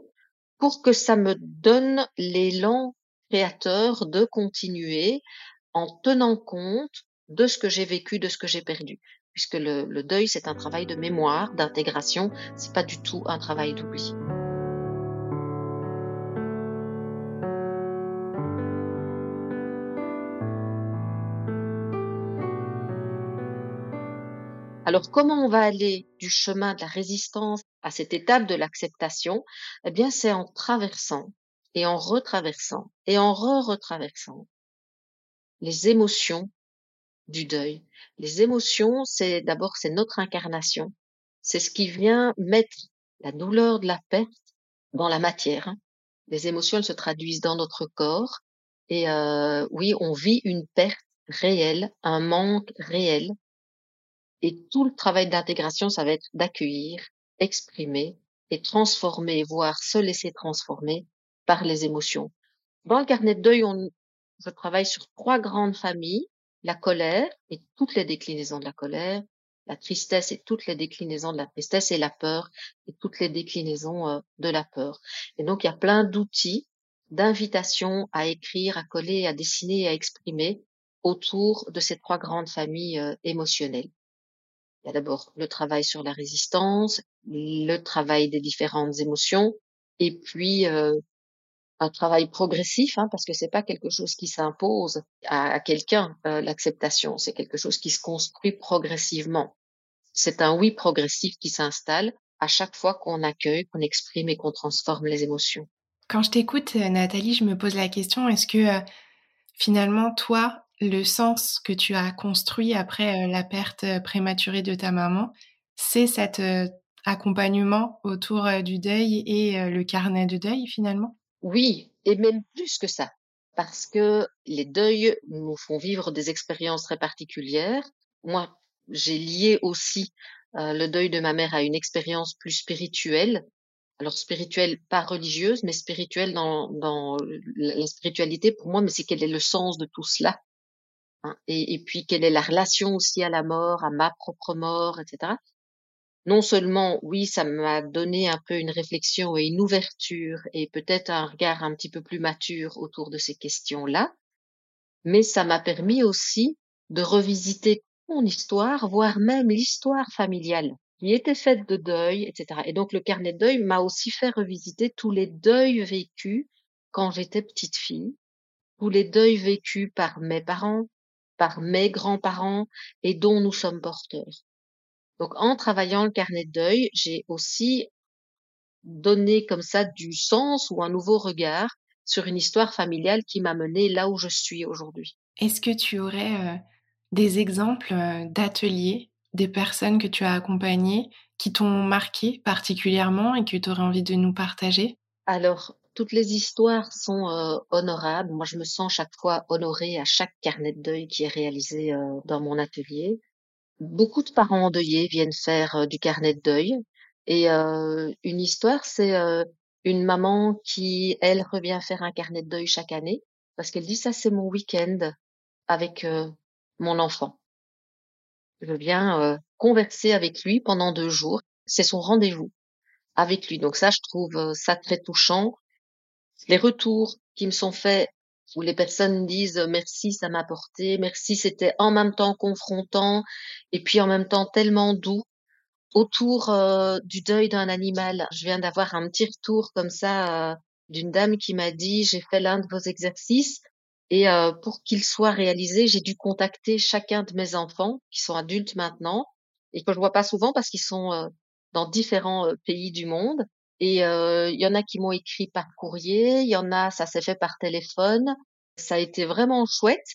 pour 0.59 0.83
que 0.83 0.92
ça 0.92 1.16
me 1.16 1.35
donne 1.38 2.07
l'élan 2.16 2.94
créateur 3.31 4.07
de 4.07 4.25
continuer 4.25 5.22
en 5.72 5.88
tenant 6.03 6.37
compte 6.37 7.05
de 7.29 7.46
ce 7.46 7.59
que 7.59 7.68
j'ai 7.68 7.85
vécu, 7.85 8.18
de 8.18 8.29
ce 8.29 8.38
que 8.38 8.46
j'ai 8.46 8.62
perdu. 8.62 9.01
Puisque 9.33 9.55
le, 9.55 10.03
deuil, 10.03 10.29
c'est 10.29 10.46
un 10.46 10.55
travail 10.55 10.85
de 10.85 10.94
mémoire, 10.94 11.55
d'intégration, 11.55 12.31
c'est 12.57 12.75
pas 12.75 12.83
du 12.83 13.01
tout 13.03 13.22
un 13.27 13.38
travail 13.38 13.75
d'oubli. 13.75 14.12
Alors, 24.85 25.11
comment 25.11 25.46
on 25.46 25.48
va 25.48 25.61
aller 25.62 26.07
du 26.18 26.29
chemin 26.29 26.75
de 26.75 26.83
la 26.83 26.87
résistance 26.87 27.62
à 27.83 27.90
cette 27.90 28.12
étape 28.12 28.47
de 28.47 28.55
l'acceptation 28.55 29.45
Eh 29.85 29.90
bien, 29.90 30.11
c'est 30.11 30.33
en 30.33 30.47
traversant 30.47 31.33
et 31.75 31.87
en 31.87 31.97
retraversant 31.97 32.90
et 33.07 33.18
en 33.18 33.33
re-retraversant 33.33 34.47
les 35.61 35.88
émotions 35.88 36.51
du 37.29 37.45
deuil. 37.45 37.85
Les 38.18 38.42
émotions, 38.42 39.05
c'est 39.05 39.40
d'abord, 39.42 39.77
c'est 39.77 39.90
notre 39.90 40.18
incarnation. 40.18 40.92
C'est 41.40 41.61
ce 41.61 41.71
qui 41.71 41.88
vient 41.88 42.35
mettre 42.37 42.77
la 43.21 43.33
douleur 43.33 43.81
de 43.81 43.87
la 43.87 44.01
perte 44.09 44.29
dans 44.92 45.09
la 45.09 45.18
matière. 45.18 45.68
Hein. 45.68 45.77
Les 46.29 46.49
émotions, 46.49 46.79
elles 46.79 46.85
se 46.85 46.92
traduisent 46.92 47.40
dans 47.40 47.57
notre 47.57 47.87
corps. 47.87 48.40
Et 48.88 49.09
euh, 49.09 49.66
oui, 49.71 49.95
on 50.01 50.12
vit 50.12 50.40
une 50.45 50.66
perte 50.75 50.99
réelle, 51.29 51.90
un 52.03 52.21
manque 52.21 52.73
réel 52.79 53.31
et 54.42 54.59
tout 54.71 54.85
le 54.85 54.95
travail 54.95 55.29
d'intégration, 55.29 55.88
ça 55.88 56.05
va 56.05 56.12
être 56.12 56.27
d'accueillir, 56.35 57.01
exprimer 57.42 58.16
et 58.50 58.62
transformer, 58.62 59.44
voire 59.44 59.78
se 59.83 59.98
laisser 59.98 60.33
transformer 60.33 61.07
par 61.46 61.64
les 61.64 61.85
émotions. 61.85 62.31
Dans 62.85 62.98
le 62.98 63.05
carnet 63.05 63.35
de 63.35 63.42
deuil, 63.42 63.64
on, 63.64 63.90
je 64.44 64.50
travaille 64.50 64.87
sur 64.87 65.07
trois 65.16 65.38
grandes 65.38 65.76
familles, 65.76 66.26
la 66.62 66.74
colère 66.74 67.28
et 67.50 67.61
toutes 67.76 67.94
les 67.94 68.05
déclinaisons 68.05 68.59
de 68.59 68.64
la 68.64 68.72
colère, 68.72 69.22
la 69.66 69.76
tristesse 69.76 70.33
et 70.33 70.42
toutes 70.44 70.66
les 70.66 70.76
déclinaisons 70.76 71.33
de 71.33 71.38
la 71.38 71.46
tristesse 71.46 71.92
et 71.92 71.98
la 71.98 72.11
peur 72.11 72.50
et 72.87 72.92
toutes 72.94 73.20
les 73.20 73.28
déclinaisons 73.28 74.09
euh, 74.09 74.20
de 74.38 74.48
la 74.48 74.64
peur. 74.64 75.00
Et 75.38 75.44
donc, 75.44 75.64
il 75.64 75.66
y 75.66 75.70
a 75.70 75.76
plein 75.76 76.05
d'outils, 76.05 76.66
d'invitations 77.11 78.09
à 78.12 78.26
écrire, 78.26 78.78
à 78.78 78.85
coller, 78.85 79.26
à 79.26 79.33
dessiner, 79.33 79.88
à 79.88 79.92
exprimer 79.92 80.62
autour 81.02 81.70
de 81.70 81.81
ces 81.81 81.98
trois 81.98 82.18
grandes 82.18 82.48
familles 82.48 82.98
euh, 82.98 83.14
émotionnelles. 83.24 83.90
Il 84.85 84.88
y 84.88 84.90
a 84.90 84.92
d'abord 84.92 85.33
le 85.37 85.46
travail 85.46 85.85
sur 85.85 86.02
la 86.02 86.12
résistance, 86.12 87.00
le 87.26 87.76
travail 87.78 88.28
des 88.28 88.40
différentes 88.40 88.98
émotions, 88.98 89.54
et 89.98 90.18
puis 90.18 90.66
euh, 90.66 90.98
un 91.78 91.90
travail 91.90 92.30
progressif, 92.30 92.98
hein, 92.98 93.08
parce 93.11 93.24
que 93.24 93.32
c'est 93.32 93.50
pas 93.50 93.62
quelque 93.62 93.90
chose 93.90 94.14
qui 94.14 94.26
s'impose 94.26 95.02
à, 95.26 95.61
quelqu'un. 95.61 96.16
Euh, 96.26 96.40
l'acceptation, 96.40 97.18
c'est 97.18 97.32
quelque 97.32 97.56
chose 97.56 97.78
qui 97.78 97.90
se 97.90 98.00
construit 98.00 98.52
progressivement. 98.52 99.56
C'est 100.12 100.42
un 100.42 100.56
oui 100.56 100.72
progressif 100.72 101.37
qui 101.38 101.48
s'installe 101.48 102.12
à 102.40 102.48
chaque 102.48 102.76
fois 102.76 102.94
qu'on 102.94 103.22
accueille, 103.22 103.66
qu'on 103.66 103.80
exprime 103.80 104.28
et 104.28 104.37
qu'on 104.37 104.52
transforme 104.52 105.06
les 105.06 105.22
émotions. 105.22 105.68
Quand 106.08 106.22
je 106.22 106.30
t'écoute, 106.30 106.74
Nathalie, 106.74 107.35
je 107.35 107.44
me 107.44 107.56
pose 107.56 107.74
la 107.74 107.88
question 107.88 108.28
est-ce 108.28 108.46
que 108.46 108.58
euh, 108.58 108.80
finalement, 109.54 110.12
toi, 110.14 110.62
le 110.88 111.04
sens 111.04 111.61
que 111.61 111.72
tu 111.72 111.94
as 111.94 112.11
construit 112.12 112.74
après 112.74 113.24
euh, 113.24 113.28
la 113.28 113.44
perte 113.44 113.85
euh, 113.85 114.00
prématurée 114.00 114.62
de 114.62 114.74
ta 114.74 114.90
maman, 114.90 115.32
c'est 115.76 116.06
cet 116.06 116.40
euh, 116.40 116.68
accompagnement 117.04 118.00
autour 118.04 118.48
du 118.62 118.78
deuil 118.78 119.22
et 119.26 119.70
le 119.70 119.84
carnet 119.84 120.26
de 120.26 120.36
deuil 120.36 120.66
finalement? 120.66 121.16
Oui, 121.42 121.90
et 122.04 122.16
même 122.16 122.42
plus 122.54 122.78
que 122.78 122.86
ça, 122.86 123.10
parce 123.56 123.86
que 123.86 124.26
les 124.46 124.64
deuils 124.64 125.16
nous 125.28 125.56
font 125.56 125.78
vivre 125.78 126.10
des 126.10 126.30
expériences 126.30 126.84
très 126.84 126.98
particulières. 126.98 127.84
Moi, 128.24 128.56
j'ai 128.88 129.18
lié 129.18 129.58
aussi 129.62 130.12
le 130.54 130.86
deuil 130.86 131.10
de 131.10 131.20
ma 131.20 131.32
mère 131.32 131.54
à 131.54 131.62
une 131.62 131.74
expérience 131.74 132.34
plus 132.34 132.52
spirituelle, 132.52 133.44
alors 134.02 134.18
spirituelle, 134.18 134.80
pas 134.88 135.02
religieuse, 135.02 135.62
mais 135.62 135.72
spirituelle 135.72 136.34
dans, 136.34 136.72
dans 136.72 137.16
la 137.56 137.86
spiritualité 137.86 138.50
pour 138.50 138.68
moi, 138.68 138.80
mais 138.80 138.90
c'est 138.90 139.04
quel 139.04 139.22
est 139.22 139.28
le 139.28 139.38
sens 139.38 139.78
de 139.78 139.86
tout 139.86 140.02
cela 140.02 140.40
hein, 141.22 141.36
et, 141.46 141.80
puis 141.86 142.04
quelle 142.04 142.24
est 142.24 142.30
la 142.30 142.40
relation 142.40 142.96
aussi 142.96 143.22
à 143.22 143.28
la 143.28 143.44
mort, 143.44 143.84
à 143.84 143.90
ma 143.90 144.10
propre 144.18 144.54
mort, 144.54 144.98
etc. 144.98 145.34
Non 146.24 146.40
seulement, 146.40 147.00
oui, 147.02 147.26
ça 147.26 147.44
m'a 147.44 147.82
donné 147.82 148.28
un 148.28 148.38
peu 148.46 148.58
une 148.58 148.70
réflexion 148.70 149.37
et 149.37 149.46
une 149.46 149.61
ouverture 149.61 150.40
et 150.52 150.68
peut-être 150.68 151.11
un 151.11 151.26
regard 151.26 151.64
un 151.64 151.74
petit 151.74 151.90
peu 151.90 152.00
plus 152.00 152.20
mature 152.20 152.76
autour 152.78 153.11
de 153.11 153.18
ces 153.18 153.35
questions-là, 153.35 154.14
mais 155.04 155.22
ça 155.22 155.44
m'a 155.44 155.58
permis 155.58 156.02
aussi 156.04 156.58
de 156.90 157.02
revisiter 157.02 157.82
mon 158.08 158.24
histoire, 158.24 158.88
voire 158.88 159.18
même 159.18 159.48
l'histoire 159.48 160.06
familiale 160.12 160.72
qui 160.98 161.12
était 161.12 161.35
faite 161.35 161.68
de 161.68 161.76
deuil, 161.76 162.22
etc. 162.24 162.61
Et 162.66 162.72
donc 162.72 162.92
le 162.92 163.00
carnet 163.00 163.32
de 163.32 163.38
deuil 163.38 163.58
m'a 163.58 163.80
aussi 163.80 164.12
fait 164.12 164.30
revisiter 164.30 164.90
tous 164.90 165.11
les 165.11 165.26
deuils 165.26 165.82
vécus 165.82 166.46
quand 166.92 167.11
j'étais 167.11 167.42
petite 167.42 167.76
fille, 167.76 168.14
tous 168.78 168.88
les 168.88 169.04
deuils 169.04 169.38
vécus 169.38 169.90
par 169.94 170.20
mes 170.20 170.42
parents, 170.42 170.85
par 171.38 171.61
mes 171.61 171.90
grands-parents 171.90 172.68
et 173.02 173.14
dont 173.14 173.40
nous 173.40 173.52
sommes 173.52 173.80
porteurs. 173.80 174.44
Donc 175.22 175.35
en 175.37 175.54
travaillant 175.54 176.02
le 176.02 176.11
carnet 176.11 176.46
de 176.46 176.50
deuil, 176.50 176.90
j'ai 176.94 177.24
aussi 177.28 177.87
donné 178.82 179.46
comme 179.46 179.62
ça 179.62 179.85
du 179.85 180.12
sens 180.12 180.68
ou 180.72 180.82
un 180.82 180.88
nouveau 180.88 181.16
regard 181.16 181.76
sur 182.04 182.26
une 182.26 182.37
histoire 182.37 182.74
familiale 182.74 183.22
qui 183.22 183.40
m'a 183.40 183.54
menée 183.54 183.88
là 183.88 184.11
où 184.11 184.18
je 184.18 184.26
suis 184.26 184.64
aujourd'hui. 184.64 185.16
Est-ce 185.40 185.61
que 185.61 185.70
tu 185.70 186.00
aurais 186.00 186.35
euh, 186.35 186.56
des 187.12 187.38
exemples 187.38 187.94
euh, 187.94 188.24
d'ateliers, 188.30 189.12
des 189.32 189.46
personnes 189.46 190.00
que 190.00 190.08
tu 190.08 190.24
as 190.24 190.32
accompagnées 190.32 191.08
qui 191.38 191.52
t'ont 191.52 191.70
marqué 191.70 192.42
particulièrement 192.44 193.37
et 193.37 193.44
que 193.44 193.56
tu 193.56 193.70
aurais 193.70 193.82
envie 193.82 194.02
de 194.02 194.14
nous 194.14 194.35
partager? 194.35 194.98
Alors, 195.26 195.76
toutes 195.94 196.11
les 196.11 196.35
histoires 196.35 196.92
sont 196.92 197.28
euh, 197.28 197.58
honorables. 197.70 198.32
Moi, 198.32 198.44
je 198.44 198.58
me 198.58 198.64
sens 198.64 198.92
chaque 198.92 199.14
fois 199.20 199.44
honorée 199.48 200.00
à 200.00 200.04
chaque 200.04 200.35
carnet 200.40 200.72
de 200.72 200.82
deuil 200.82 201.06
qui 201.06 201.22
est 201.22 201.28
réalisé 201.28 201.92
euh, 201.92 202.18
dans 202.24 202.40
mon 202.40 202.58
atelier. 202.58 203.20
Beaucoup 203.83 204.23
de 204.23 204.31
parents 204.31 204.66
endeuillés 204.66 205.09
viennent 205.09 205.33
faire 205.33 205.88
du 205.88 205.99
carnet 205.99 206.35
de 206.35 206.40
deuil. 206.40 206.75
Et 207.27 207.49
une 207.49 208.40
histoire, 208.40 208.85
c'est 208.85 209.12
une 209.85 210.05
maman 210.05 210.61
qui, 210.64 211.18
elle, 211.21 211.42
revient 211.42 211.81
faire 211.83 212.03
un 212.03 212.12
carnet 212.12 212.42
de 212.42 212.49
deuil 212.49 212.66
chaque 212.66 212.92
année 212.92 213.23
parce 213.57 213.71
qu'elle 213.71 213.85
dit 213.85 213.97
ça, 213.97 214.12
c'est 214.12 214.31
mon 214.31 214.47
week-end 214.49 215.12
avec 215.66 216.07
mon 216.79 216.99
enfant. 217.01 217.40
Je 218.61 218.73
viens 218.73 219.38
converser 219.57 220.12
avec 220.12 220.45
lui 220.45 220.61
pendant 220.61 220.92
deux 220.92 221.09
jours. 221.09 221.42
C'est 221.66 221.83
son 221.83 222.01
rendez-vous 222.01 222.53
avec 223.16 223.49
lui. 223.49 223.59
Donc 223.59 223.75
ça, 223.75 223.90
je 223.90 223.99
trouve 224.01 224.53
ça 224.55 224.77
très 224.77 224.99
touchant. 224.99 225.55
Les 226.47 226.57
retours 226.57 227.16
qui 227.35 227.47
me 227.47 227.51
sont 227.51 227.73
faits 227.73 228.09
où 228.56 228.62
les 228.62 228.74
personnes 228.74 229.26
disent 229.26 229.64
merci, 229.68 230.12
ça 230.12 230.28
m'a 230.28 230.40
apporté, 230.40 230.98
merci, 230.98 231.36
c'était 231.36 231.74
en 231.78 231.90
même 231.90 232.14
temps 232.14 232.34
confrontant 232.34 233.22
et 233.72 233.82
puis 233.82 234.00
en 234.00 234.06
même 234.06 234.28
temps 234.28 234.46
tellement 234.52 234.94
doux 234.94 235.22
autour 235.94 236.50
euh, 236.50 236.98
du 237.04 237.22
deuil 237.22 237.48
d'un 237.48 237.68
animal. 237.68 238.26
Je 238.32 238.44
viens 238.44 238.58
d'avoir 238.58 238.94
un 238.94 239.08
petit 239.08 239.26
retour 239.26 239.72
comme 239.74 239.90
ça 239.90 240.52
euh, 240.52 240.56
d'une 240.88 241.10
dame 241.10 241.36
qui 241.36 241.54
m'a 241.54 241.70
dit 241.70 242.04
j'ai 242.04 242.22
fait 242.30 242.40
l'un 242.40 242.58
de 242.58 242.66
vos 242.70 242.78
exercices 242.78 243.60
et 244.10 244.28
euh, 244.28 244.52
pour 244.52 244.82
qu'il 244.82 245.04
soit 245.04 245.30
réalisé, 245.30 245.86
j'ai 245.86 246.00
dû 246.00 246.16
contacter 246.16 246.78
chacun 246.78 247.22
de 247.22 247.34
mes 247.34 247.54
enfants 247.54 248.00
qui 248.10 248.20
sont 248.22 248.34
adultes 248.34 248.76
maintenant 248.76 249.26
et 249.72 249.82
que 249.82 249.92
je 249.92 249.98
vois 249.98 250.12
pas 250.12 250.22
souvent 250.22 250.52
parce 250.52 250.68
qu'ils 250.68 250.80
sont 250.80 251.30
dans 251.72 251.88
différents 251.88 252.52
pays 252.66 252.92
du 252.92 253.06
monde. 253.06 253.42
Et 253.85 253.97
il 253.97 254.61
y 254.61 254.66
en 254.66 254.75
a 254.77 254.83
qui 254.85 255.01
m'ont 255.01 255.11
écrit 255.11 255.49
par 255.49 255.66
courrier, 255.77 256.42
il 256.42 256.49
y 256.49 256.55
en 256.57 256.71
a 256.71 256.92
ça 256.92 257.05
s'est 257.05 257.21
fait 257.21 257.35
par 257.35 257.59
téléphone. 257.59 258.37
Ça 258.77 258.95
a 258.95 258.99
été 258.99 259.25
vraiment 259.25 259.66
chouette. 259.66 260.07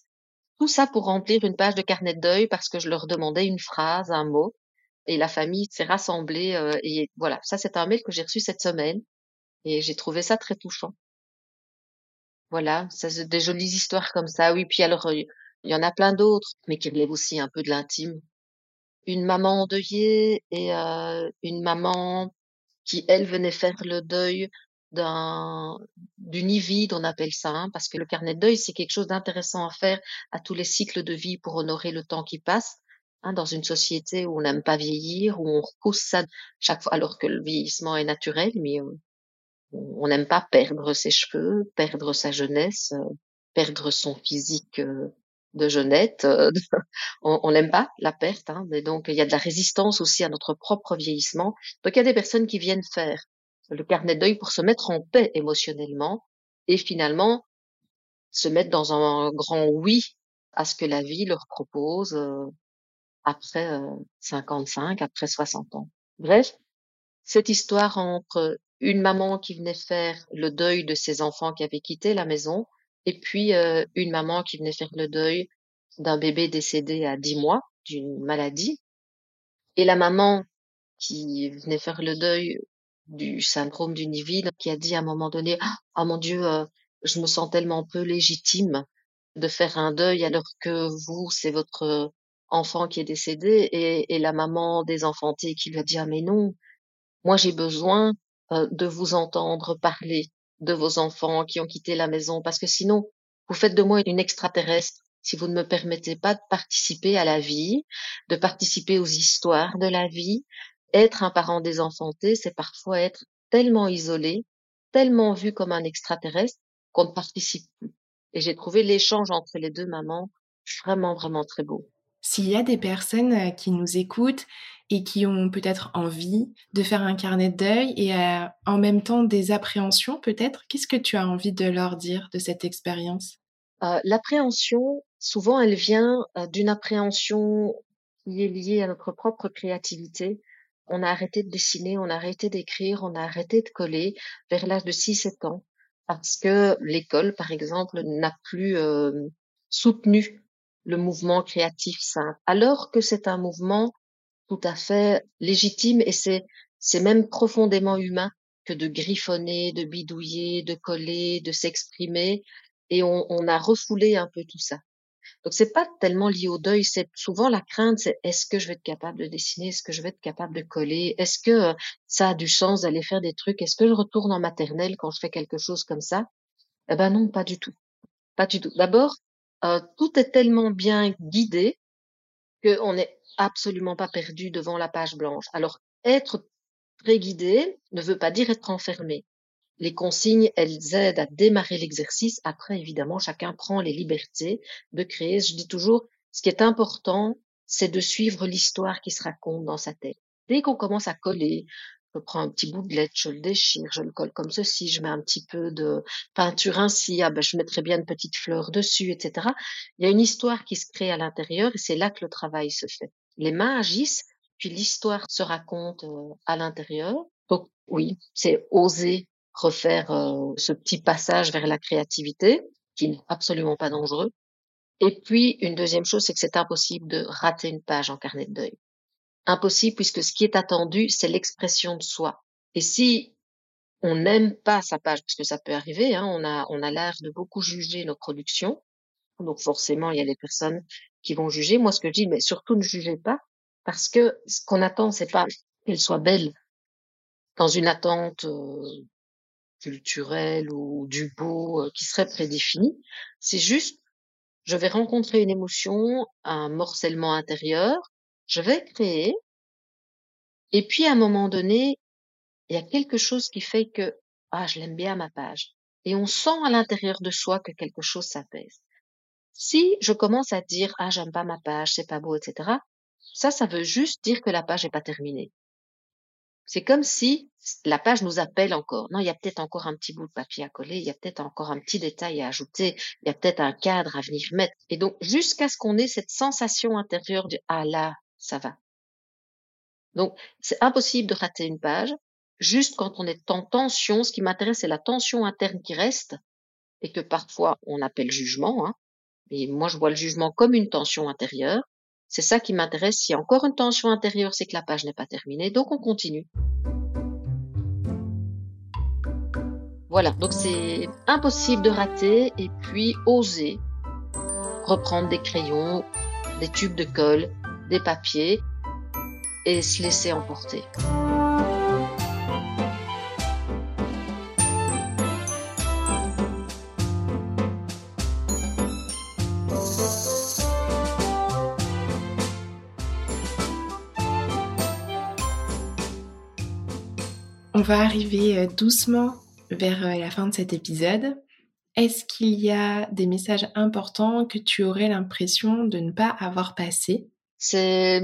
Tout 0.60 0.70
ça 0.70 0.88
pour 0.88 1.04
remplir 1.06 1.44
une 1.44 1.56
page 1.56 1.76
de 1.76 1.82
carnet 1.82 2.14
de 2.16 2.22
deuil 2.22 2.48
parce 2.48 2.70
que 2.70 2.80
je 2.80 2.90
leur 2.90 3.08
demandais 3.08 3.46
une 3.46 3.60
phrase, 3.60 4.10
un 4.12 4.26
mot 4.26 4.56
et 5.08 5.18
la 5.18 5.28
famille 5.28 5.68
s'est 5.72 5.86
rassemblée 5.86 6.54
euh, 6.54 6.78
et 6.84 7.10
voilà, 7.18 7.40
ça 7.44 7.58
c'est 7.58 7.78
un 7.78 7.88
mail 7.88 8.04
que 8.04 8.12
j'ai 8.12 8.24
reçu 8.24 8.40
cette 8.40 8.62
semaine 8.62 9.02
et 9.66 9.82
j'ai 9.82 9.96
trouvé 9.96 10.22
ça 10.22 10.38
très 10.38 10.56
touchant. 10.56 10.94
Voilà, 12.52 12.88
ça 12.90 13.10
c'est 13.10 13.28
des 13.28 13.40
jolies 13.40 13.66
histoires 13.66 14.12
comme 14.14 14.28
ça. 14.28 14.54
Oui, 14.54 14.66
puis 14.66 14.84
alors 14.84 15.12
il 15.12 15.28
y 15.64 15.76
en 15.76 15.84
a 15.84 15.92
plein 15.92 16.14
d'autres, 16.14 16.54
mais 16.68 16.78
qui 16.78 16.90
relèvent 16.90 17.12
aussi 17.12 17.40
un 17.40 17.50
peu 17.50 17.64
de 17.64 17.70
l'intime. 17.70 18.22
Une 19.06 19.26
maman 19.26 19.64
endeuillée 19.64 20.44
et 20.52 20.74
euh, 20.74 21.30
une 21.44 21.64
maman 21.64 22.34
qui 22.88 23.06
elle 23.08 23.26
venait 23.26 23.52
faire 23.52 23.76
le 23.84 24.02
deuil 24.02 24.50
d'un 24.92 25.78
d'une 26.18 26.58
vide, 26.58 26.94
on 26.94 27.04
appelle 27.04 27.34
ça, 27.34 27.50
hein, 27.50 27.70
parce 27.72 27.90
que 27.90 27.98
le 27.98 28.06
carnet 28.06 28.36
de 28.36 28.40
deuil 28.40 28.58
c'est 28.58 28.74
quelque 28.74 28.92
chose 28.92 29.08
d'intéressant 29.08 29.68
à 29.68 29.72
faire 29.72 30.00
à 30.32 30.40
tous 30.40 30.54
les 30.54 30.64
cycles 30.64 31.04
de 31.04 31.14
vie 31.14 31.38
pour 31.38 31.56
honorer 31.56 31.92
le 31.92 32.04
temps 32.04 32.24
qui 32.24 32.40
passe. 32.40 32.78
Hein, 33.24 33.34
dans 33.34 33.46
une 33.46 33.64
société 33.64 34.26
où 34.26 34.38
on 34.38 34.42
n'aime 34.42 34.62
pas 34.62 34.78
vieillir, 34.78 35.42
où 35.42 35.50
on 35.50 35.62
repousse 35.62 36.02
ça 36.02 36.24
chaque 36.60 36.84
fois, 36.84 36.94
alors 36.94 37.18
que 37.18 37.26
le 37.28 37.44
vieillissement 37.44 37.98
est 37.98 38.04
naturel, 38.04 38.52
mais 38.56 38.80
euh, 38.80 38.92
on 39.72 40.08
n'aime 40.08 40.28
pas 40.28 40.48
perdre 40.52 40.94
ses 40.94 41.12
cheveux, 41.12 41.72
perdre 41.76 42.14
sa 42.14 42.32
jeunesse, 42.32 42.94
euh, 42.94 43.16
perdre 43.54 43.92
son 43.92 44.16
physique 44.16 44.80
euh, 44.80 45.10
de 45.54 45.70
jeunette. 45.70 46.28
on 47.22 47.52
n'aime 47.52 47.72
pas 47.72 47.90
la 48.00 48.12
perte, 48.12 48.50
hein, 48.50 48.66
mais 48.70 48.82
donc 48.82 49.06
il 49.08 49.16
y 49.16 49.22
a 49.22 49.26
de 49.26 49.32
la 49.32 49.38
résistance 49.38 50.02
aussi 50.02 50.24
à 50.24 50.30
notre 50.30 50.54
propre 50.54 50.96
vieillissement. 50.96 51.56
Donc 51.84 51.96
il 51.96 51.98
y 51.98 52.00
a 52.00 52.04
des 52.04 52.14
personnes 52.14 52.48
qui 52.48 52.60
viennent 52.60 52.84
faire 52.94 53.24
le 53.70 53.84
carnet 53.84 54.16
de 54.16 54.22
deuil 54.22 54.36
pour 54.36 54.52
se 54.52 54.62
mettre 54.62 54.90
en 54.92 55.02
paix 55.02 55.32
émotionnellement 55.34 56.24
et 56.68 56.78
finalement 56.78 57.44
se 58.32 58.48
mettre 58.48 58.70
dans 58.70 58.94
un 58.94 59.32
grand 59.32 59.68
oui 59.68 60.04
à 60.54 60.66
ce 60.66 60.76
que 60.76 60.86
la 60.86 61.02
vie 61.02 61.26
leur 61.26 61.46
propose 61.48 62.18
après 63.24 63.80
55, 64.22 65.02
après 65.02 65.28
60 65.28 65.76
ans. 65.76 65.90
Bref, 66.20 66.56
cette 67.24 67.50
histoire 67.50 67.98
entre 67.98 68.58
une 68.80 69.02
maman 69.02 69.38
qui 69.38 69.56
venait 69.56 69.74
faire 69.74 70.16
le 70.32 70.50
deuil 70.50 70.86
de 70.86 70.96
ses 70.96 71.22
enfants 71.22 71.54
qui 71.54 71.64
avaient 71.64 71.82
quitté 71.82 72.14
la 72.14 72.26
maison 72.26 72.66
et 73.08 73.20
puis 73.20 73.54
une 73.96 74.12
maman 74.12 74.44
qui 74.44 74.58
venait 74.58 74.74
faire 74.74 74.90
le 74.92 75.08
deuil 75.08 75.48
d'un 75.98 76.18
bébé 76.18 76.50
décédé 76.50 77.06
à 77.06 77.16
10 77.16 77.38
mois 77.38 77.62
d'une 77.86 78.20
maladie. 78.20 78.80
Et 79.78 79.86
la 79.86 79.96
maman 79.96 80.44
qui 81.00 81.50
venait 81.50 81.80
faire 81.80 82.02
le 82.02 82.18
deuil 82.18 82.60
du 83.08 83.42
syndrome 83.42 83.94
du 83.94 84.08
Niville 84.08 84.52
qui 84.60 84.70
a 84.70 84.76
dit 84.76 84.94
à 84.94 85.00
un 85.00 85.04
moment 85.04 85.30
donné 85.30 85.58
ah 85.96 86.04
mon 86.04 86.18
Dieu 86.18 86.42
je 87.04 87.22
me 87.22 87.28
sens 87.28 87.50
tellement 87.50 87.86
peu 87.86 88.02
légitime 88.02 88.84
de 89.38 89.48
faire 89.48 89.78
un 89.78 89.94
deuil 89.94 90.26
alors 90.26 90.44
que 90.60 90.90
vous 91.06 91.32
c'est 91.32 91.52
votre 91.52 92.12
enfant 92.50 92.90
qui 92.90 93.00
est 93.00 93.06
décédé. 93.06 93.70
Et, 93.72 94.16
et 94.16 94.20
la 94.20 94.34
maman 94.34 94.84
des 94.84 95.06
enfantés 95.06 95.56
qui 95.56 95.70
lui 95.70 95.80
a 95.80 95.84
dit 95.84 95.98
ah 95.98 96.06
mais 96.06 96.22
non 96.22 96.54
moi 97.24 97.38
j'ai 97.38 97.54
besoin 97.54 98.14
euh, 98.52 98.68
de 98.72 98.86
vous 98.86 99.14
entendre 99.14 99.76
parler 99.76 100.30
de 100.60 100.74
vos 100.74 101.00
enfants 101.00 101.46
qui 101.46 101.60
ont 101.60 101.66
quitté 101.66 101.96
la 101.96 102.08
maison 102.08 102.42
parce 102.42 102.60
que 102.60 102.68
sinon 102.68 103.10
vous 103.48 103.56
faites 103.56 103.76
de 103.76 103.84
moi 103.84 104.02
une 104.06 104.20
extraterrestre 104.20 105.02
si 105.22 105.36
vous 105.36 105.48
ne 105.48 105.54
me 105.54 105.68
permettez 105.68 106.16
pas 106.16 106.36
de 106.36 106.40
participer 106.50 107.18
à 107.18 107.26
la 107.26 107.40
vie, 107.40 107.84
de 108.30 108.38
participer 108.38 108.98
aux 108.98 109.06
histoires 109.06 109.78
de 109.78 109.88
la 109.88 110.08
vie. 110.08 110.46
Être 110.94 111.22
un 111.22 111.32
parent 111.32 111.60
désenfanté, 111.60 112.36
c'est 112.36 112.56
parfois 112.56 113.02
être 113.02 113.26
tellement 113.50 113.90
isolé, 113.90 114.46
tellement 114.94 115.34
vu 115.34 115.52
comme 115.52 115.74
un 115.74 115.84
extraterrestre 115.84 116.60
qu'on 116.94 117.06
ne 117.06 117.12
participe 117.12 117.66
plus. 117.80 117.94
Et 118.34 118.40
j'ai 118.40 118.56
trouvé 118.56 118.84
l'échange 118.84 119.30
entre 119.32 119.58
les 119.58 119.70
deux 119.70 119.86
mamans 119.86 120.30
vraiment, 120.86 121.14
vraiment 121.14 121.44
très 121.44 121.64
beau. 121.64 121.90
S'il 122.22 122.50
y 122.50 122.56
a 122.56 122.64
des 122.64 122.78
personnes 122.78 123.34
euh, 123.34 123.52
qui 123.52 123.72
nous 123.72 123.98
écoutent 123.98 124.46
et 124.90 125.04
qui 125.04 125.26
ont 125.26 125.50
peut-être 125.50 125.92
envie 125.94 126.54
de 126.74 126.84
faire 126.84 127.02
un 127.02 127.16
carnet 127.16 127.50
de 127.50 127.58
deuil 127.58 127.94
et 127.98 128.16
euh, 128.16 128.46
en 128.66 128.78
même 128.78 129.02
temps 129.02 129.24
des 129.24 129.52
appréhensions 129.52 130.20
peut-être, 130.20 130.64
qu'est-ce 130.70 130.88
que 130.88 130.96
tu 130.96 131.18
as 131.18 131.28
envie 131.28 131.52
de 131.52 131.66
leur 131.66 131.98
dire 131.98 132.30
de 132.34 132.40
cette 132.40 132.64
expérience? 132.64 133.40
Euh, 133.84 134.00
L'appréhension, 134.04 135.04
souvent, 135.20 135.60
elle 135.60 135.76
vient 135.76 136.26
d'une 136.52 136.70
appréhension 136.70 137.76
qui 138.24 138.44
est 138.44 138.48
liée 138.48 138.82
à 138.82 138.88
notre 138.88 139.12
propre 139.12 139.50
créativité. 139.50 140.42
On 140.88 141.04
a 141.04 141.10
arrêté 141.10 141.44
de 141.44 141.50
dessiner, 141.50 141.98
on 141.98 142.10
a 142.10 142.16
arrêté 142.16 142.50
d'écrire, 142.50 143.04
on 143.04 143.14
a 143.16 143.22
arrêté 143.22 143.62
de 143.62 143.70
coller 143.70 144.16
vers 144.50 144.66
l'âge 144.68 144.86
de 144.86 144.92
6-7 144.92 145.46
ans 145.46 145.64
parce 146.08 146.38
que 146.38 146.78
l'école, 146.80 147.36
par 147.36 147.52
exemple, 147.52 148.02
n'a 148.06 148.34
plus 148.44 148.78
soutenu 149.70 150.42
le 150.86 150.98
mouvement 150.98 151.44
créatif 151.44 151.98
simple, 152.00 152.40
alors 152.46 152.92
que 152.92 153.02
c'est 153.02 153.28
un 153.28 153.38
mouvement 153.38 153.94
tout 154.48 154.60
à 154.64 154.76
fait 154.76 155.26
légitime 155.40 156.02
et 156.02 156.12
c'est 156.12 156.46
c'est 156.80 157.02
même 157.02 157.28
profondément 157.28 157.98
humain 157.98 158.32
que 158.66 158.74
de 158.74 158.88
griffonner, 158.88 159.72
de 159.72 159.84
bidouiller, 159.84 160.64
de 160.64 160.76
coller, 160.76 161.42
de 161.42 161.52
s'exprimer 161.52 162.44
et 162.90 163.04
on, 163.04 163.26
on, 163.30 163.48
a 163.48 163.58
refoulé 163.58 164.16
un 164.16 164.30
peu 164.34 164.44
tout 164.44 164.60
ça. 164.60 164.78
Donc 165.44 165.54
c'est 165.54 165.72
pas 165.72 165.88
tellement 166.00 166.30
lié 166.30 166.48
au 166.48 166.58
deuil, 166.58 166.84
c'est 166.84 167.10
souvent 167.16 167.50
la 167.50 167.62
crainte, 167.62 168.00
c'est 168.00 168.18
est-ce 168.24 168.46
que 168.46 168.60
je 168.60 168.68
vais 168.68 168.74
être 168.74 168.84
capable 168.84 169.20
de 169.20 169.28
dessiner, 169.28 169.70
est-ce 169.70 169.84
que 169.84 169.92
je 169.92 170.02
vais 170.02 170.10
être 170.10 170.22
capable 170.22 170.56
de 170.56 170.62
coller, 170.62 171.16
est-ce 171.18 171.40
que 171.40 171.76
ça 172.08 172.30
a 172.30 172.34
du 172.34 172.48
sens 172.48 172.82
d'aller 172.82 173.04
faire 173.04 173.22
des 173.22 173.34
trucs, 173.34 173.62
est-ce 173.62 173.76
que 173.76 173.88
je 173.88 173.94
retourne 173.94 174.32
en 174.32 174.40
maternelle 174.40 174.96
quand 174.98 175.12
je 175.12 175.20
fais 175.20 175.30
quelque 175.30 175.58
chose 175.58 175.84
comme 175.84 176.02
ça? 176.02 176.26
Eh 176.90 176.96
ben 176.96 177.10
non, 177.10 177.28
pas 177.28 177.44
du 177.44 177.60
tout, 177.60 177.74
pas 178.36 178.48
du 178.48 178.62
tout. 178.62 178.72
D'abord, 178.76 179.16
euh, 179.66 179.82
tout 179.98 180.18
est 180.20 180.32
tellement 180.32 180.72
bien 180.72 181.14
guidé 181.20 181.78
qu'on 182.64 182.94
n'est 182.94 183.18
absolument 183.38 183.96
pas 183.96 184.08
perdu 184.08 184.52
devant 184.52 184.78
la 184.78 184.88
page 184.88 185.16
blanche. 185.16 185.46
Alors 185.54 185.80
être 186.04 186.48
très 187.04 187.20
guidé 187.20 187.80
ne 187.92 188.02
veut 188.02 188.18
pas 188.18 188.32
dire 188.32 188.50
être 188.50 188.70
enfermé 188.70 189.26
les 189.80 189.94
consignes, 189.94 190.52
elles 190.56 190.96
aident 190.96 191.20
à 191.20 191.28
démarrer 191.28 191.78
l'exercice. 191.78 192.42
Après, 192.44 192.80
évidemment, 192.80 193.20
chacun 193.20 193.54
prend 193.54 193.82
les 193.82 193.94
libertés 193.94 194.62
de 194.92 195.04
créer. 195.04 195.40
Je 195.40 195.56
dis 195.56 195.68
toujours, 195.68 196.08
ce 196.32 196.42
qui 196.42 196.50
est 196.50 196.62
important, 196.62 197.38
c'est 197.66 197.90
de 197.90 198.00
suivre 198.00 198.48
l'histoire 198.48 199.02
qui 199.02 199.12
se 199.12 199.24
raconte 199.24 199.66
dans 199.66 199.78
sa 199.78 199.94
tête. 199.94 200.18
Dès 200.48 200.62
qu'on 200.62 200.76
commence 200.76 201.08
à 201.08 201.14
coller, 201.14 201.66
je 202.18 202.24
prends 202.24 202.40
un 202.40 202.50
petit 202.50 202.72
bout 202.72 202.82
de 202.82 202.96
lettre, 202.96 203.14
je 203.16 203.30
le 203.30 203.40
déchire, 203.40 203.86
je 203.92 204.02
le 204.02 204.12
colle 204.12 204.32
comme 204.32 204.52
ceci, 204.52 204.88
je 204.88 205.02
mets 205.02 205.10
un 205.10 205.22
petit 205.22 205.46
peu 205.46 205.72
de 205.72 206.04
peinture 206.34 206.80
ainsi, 206.80 207.22
ah 207.22 207.30
ben 207.30 207.42
je 207.42 207.58
mettrai 207.58 207.82
bien 207.82 207.98
une 208.00 208.06
petite 208.06 208.36
fleur 208.36 208.72
dessus, 208.72 209.12
etc. 209.12 209.50
Il 209.98 210.06
y 210.06 210.08
a 210.08 210.12
une 210.12 210.20
histoire 210.20 210.66
qui 210.66 210.76
se 210.76 210.86
crée 210.92 211.12
à 211.12 211.18
l'intérieur 211.18 211.72
et 211.74 211.78
c'est 211.78 211.96
là 211.96 212.10
que 212.10 212.26
le 212.26 212.30
travail 212.30 212.72
se 212.72 212.88
fait. 212.88 213.12
Les 213.38 213.52
mains 213.52 213.80
agissent, 213.80 214.26
puis 214.58 214.70
l'histoire 214.70 215.26
se 215.30 215.44
raconte 215.44 216.04
euh, 216.04 216.34
à 216.46 216.58
l'intérieur. 216.58 217.16
Donc 217.50 217.70
oui, 217.88 218.18
c'est 218.34 218.66
oser 218.72 219.28
refaire 219.54 220.10
euh, 220.12 220.54
ce 220.58 220.74
petit 220.74 221.02
passage 221.02 221.52
vers 221.52 221.68
la 221.68 221.78
créativité, 221.78 222.62
qui 222.96 223.10
n'est 223.10 223.22
absolument 223.28 223.76
pas 223.76 223.90
dangereux. 223.90 224.32
Et 225.00 225.20
puis, 225.22 225.58
une 225.62 225.76
deuxième 225.76 226.06
chose, 226.06 226.24
c'est 226.24 226.34
que 226.34 226.40
c'est 226.40 226.58
impossible 226.58 227.08
de 227.08 227.24
rater 227.28 227.70
une 227.70 227.84
page 227.84 228.10
en 228.10 228.18
carnet 228.18 228.48
de 228.48 228.54
deuil. 228.54 228.78
Impossible 229.48 229.96
puisque 229.96 230.22
ce 230.22 230.34
qui 230.34 230.44
est 230.44 230.56
attendu, 230.56 231.10
c'est 231.10 231.30
l'expression 231.30 231.96
de 231.98 232.04
soi. 232.04 232.44
Et 232.76 232.82
si 232.82 233.34
on 234.02 234.16
n'aime 234.16 234.56
pas 234.56 234.82
sa 234.82 235.00
page, 235.00 235.22
parce 235.22 235.36
que 235.36 235.44
ça 235.44 235.58
peut 235.58 235.74
arriver, 235.74 236.16
hein, 236.16 236.26
on 236.26 236.44
a, 236.44 236.66
on 236.70 236.84
a 236.84 236.92
l'air 236.92 237.16
de 237.22 237.32
beaucoup 237.32 237.62
juger 237.62 238.06
nos 238.06 238.16
productions. 238.16 238.84
Donc 239.40 239.60
forcément, 239.60 240.12
il 240.12 240.18
y 240.18 240.22
a 240.22 240.26
des 240.26 240.36
personnes 240.36 240.84
qui 241.22 241.34
vont 241.34 241.50
juger. 241.50 241.78
Moi, 241.78 241.92
ce 241.92 242.00
que 242.00 242.10
je 242.10 242.14
dis, 242.14 242.28
mais 242.28 242.42
surtout 242.42 242.76
ne 242.76 242.82
jugez 242.82 243.18
pas, 243.18 243.40
parce 243.86 244.10
que 244.10 244.38
ce 244.48 244.62
qu'on 244.66 244.82
attend, 244.82 245.12
c'est 245.12 245.32
pas 245.32 245.46
qu'elle 245.86 246.00
soit 246.00 246.20
belle 246.20 246.54
dans 247.56 247.68
une 247.68 247.88
attente 247.88 248.46
euh, 248.46 249.06
culturel 249.80 250.72
ou 250.72 251.08
du 251.08 251.34
beau 251.38 251.86
euh, 251.86 251.92
qui 251.96 252.06
serait 252.06 252.28
prédéfini. 252.28 253.00
C'est 253.40 253.58
juste, 253.58 254.00
je 254.66 254.76
vais 254.76 254.90
rencontrer 254.90 255.42
une 255.42 255.50
émotion, 255.50 256.26
un 256.44 256.70
morcellement 256.70 257.34
intérieur, 257.34 257.98
je 258.48 258.62
vais 258.62 258.84
créer, 258.86 259.36
et 260.72 260.88
puis 260.88 261.06
à 261.06 261.12
un 261.12 261.16
moment 261.16 261.50
donné, 261.50 261.98
il 262.70 262.76
y 262.76 262.80
a 262.80 262.84
quelque 262.84 263.18
chose 263.18 263.50
qui 263.50 263.62
fait 263.62 263.88
que, 263.88 264.16
ah, 264.52 264.68
je 264.68 264.80
l'aime 264.80 264.96
bien 264.96 265.16
ma 265.16 265.30
page. 265.30 265.74
Et 266.06 266.16
on 266.16 266.26
sent 266.26 266.58
à 266.66 266.70
l'intérieur 266.70 267.18
de 267.22 267.32
soi 267.32 267.60
que 267.60 267.72
quelque 267.72 268.02
chose 268.02 268.26
s'apaise. 268.26 268.82
Si 269.54 269.98
je 270.02 270.14
commence 270.14 270.54
à 270.54 270.62
dire, 270.62 270.94
ah, 271.00 271.10
j'aime 271.10 271.32
pas 271.32 271.44
ma 271.44 271.60
page, 271.64 271.94
c'est 271.94 272.08
pas 272.08 272.20
beau, 272.20 272.36
etc., 272.36 272.80
ça, 273.34 273.52
ça 273.52 273.66
veut 273.66 273.84
juste 273.84 274.24
dire 274.24 274.42
que 274.42 274.50
la 274.50 274.64
page 274.64 274.84
n'est 274.84 274.90
pas 274.90 275.02
terminée. 275.02 275.52
C'est 276.66 276.84
comme 276.84 277.04
si 277.04 277.50
la 277.86 277.98
page 277.98 278.22
nous 278.22 278.40
appelle 278.40 278.74
encore. 278.74 279.08
Non, 279.12 279.20
il 279.20 279.26
y 279.26 279.30
a 279.30 279.34
peut-être 279.34 279.60
encore 279.60 279.88
un 279.88 279.96
petit 279.96 280.14
bout 280.14 280.28
de 280.28 280.32
papier 280.32 280.66
à 280.66 280.70
coller, 280.70 280.98
il 280.98 281.04
y 281.04 281.10
a 281.10 281.14
peut-être 281.14 281.40
encore 281.40 281.72
un 281.72 281.80
petit 281.80 282.00
détail 282.00 282.42
à 282.42 282.48
ajouter, 282.48 282.96
il 283.22 283.28
y 283.28 283.30
a 283.30 283.34
peut-être 283.34 283.62
un 283.62 283.72
cadre 283.72 284.16
à 284.18 284.22
venir 284.22 284.48
mettre. 284.52 284.74
Et 284.90 284.98
donc, 284.98 285.16
jusqu'à 285.22 285.70
ce 285.70 285.78
qu'on 285.78 285.98
ait 285.98 286.08
cette 286.08 286.30
sensation 286.30 286.98
intérieure 286.98 287.48
de 287.48 287.58
ah 287.68 287.86
là, 287.86 288.14
ça 288.48 288.60
va. 288.60 288.78
Donc, 290.16 290.38
c'est 290.60 290.78
impossible 290.82 291.30
de 291.30 291.36
rater 291.36 291.66
une 291.66 291.80
page. 291.80 292.14
Juste 292.60 292.96
quand 292.96 293.14
on 293.18 293.28
est 293.28 293.52
en 293.52 293.62
tension, 293.62 294.24
ce 294.24 294.32
qui 294.32 294.42
m'intéresse, 294.42 294.80
c'est 294.80 294.88
la 294.88 294.98
tension 294.98 295.46
interne 295.46 295.82
qui 295.82 295.94
reste 295.94 296.36
et 297.02 297.12
que 297.12 297.20
parfois 297.20 297.78
on 297.86 298.02
appelle 298.02 298.32
jugement. 298.32 298.88
Hein. 298.88 298.94
Et 299.52 299.68
moi, 299.68 299.90
je 299.90 299.98
vois 299.98 300.10
le 300.10 300.16
jugement 300.16 300.52
comme 300.52 300.74
une 300.74 300.90
tension 300.90 301.30
intérieure. 301.30 301.84
C'est 302.30 302.42
ça 302.42 302.60
qui 302.60 302.74
m'intéresse. 302.74 303.18
S'il 303.18 303.34
y 303.34 303.36
a 303.36 303.40
encore 303.40 303.66
une 303.66 303.76
tension 303.76 304.10
intérieure, 304.10 304.56
c'est 304.56 304.66
que 304.66 304.74
la 304.74 304.82
page 304.82 305.06
n'est 305.06 305.14
pas 305.14 305.28
terminée. 305.28 305.70
Donc 305.70 305.92
on 305.92 306.00
continue. 306.00 306.48
Voilà, 310.10 310.32
donc 310.32 310.54
c'est 310.54 311.08
impossible 311.28 311.84
de 311.84 311.90
rater 311.90 312.54
et 312.58 312.70
puis 312.82 313.14
oser 313.26 313.78
reprendre 314.86 315.28
des 315.28 315.42
crayons, 315.42 316.04
des 316.62 316.70
tubes 316.70 316.96
de 316.96 317.04
colle, 317.04 317.50
des 317.90 318.00
papiers 318.00 318.62
et 319.66 319.82
se 319.82 320.02
laisser 320.02 320.32
emporter. 320.32 320.84
On 337.78 337.82
va 337.82 338.00
arriver 338.00 338.58
euh, 338.58 338.66
doucement 338.66 339.36
vers 339.70 340.04
euh, 340.04 340.16
la 340.16 340.32
fin 340.32 340.48
de 340.48 340.54
cet 340.54 340.74
épisode. 340.74 341.38
Est-ce 341.96 342.26
qu'il 342.26 342.60
y 342.60 342.72
a 342.72 343.06
des 343.12 343.28
messages 343.28 343.68
importants 343.76 344.46
que 344.46 344.58
tu 344.58 344.84
aurais 344.84 345.10
l'impression 345.10 345.84
de 345.84 346.00
ne 346.00 346.12
pas 346.12 346.30
avoir 346.30 346.74
passés? 346.74 347.30
C'est 347.58 348.22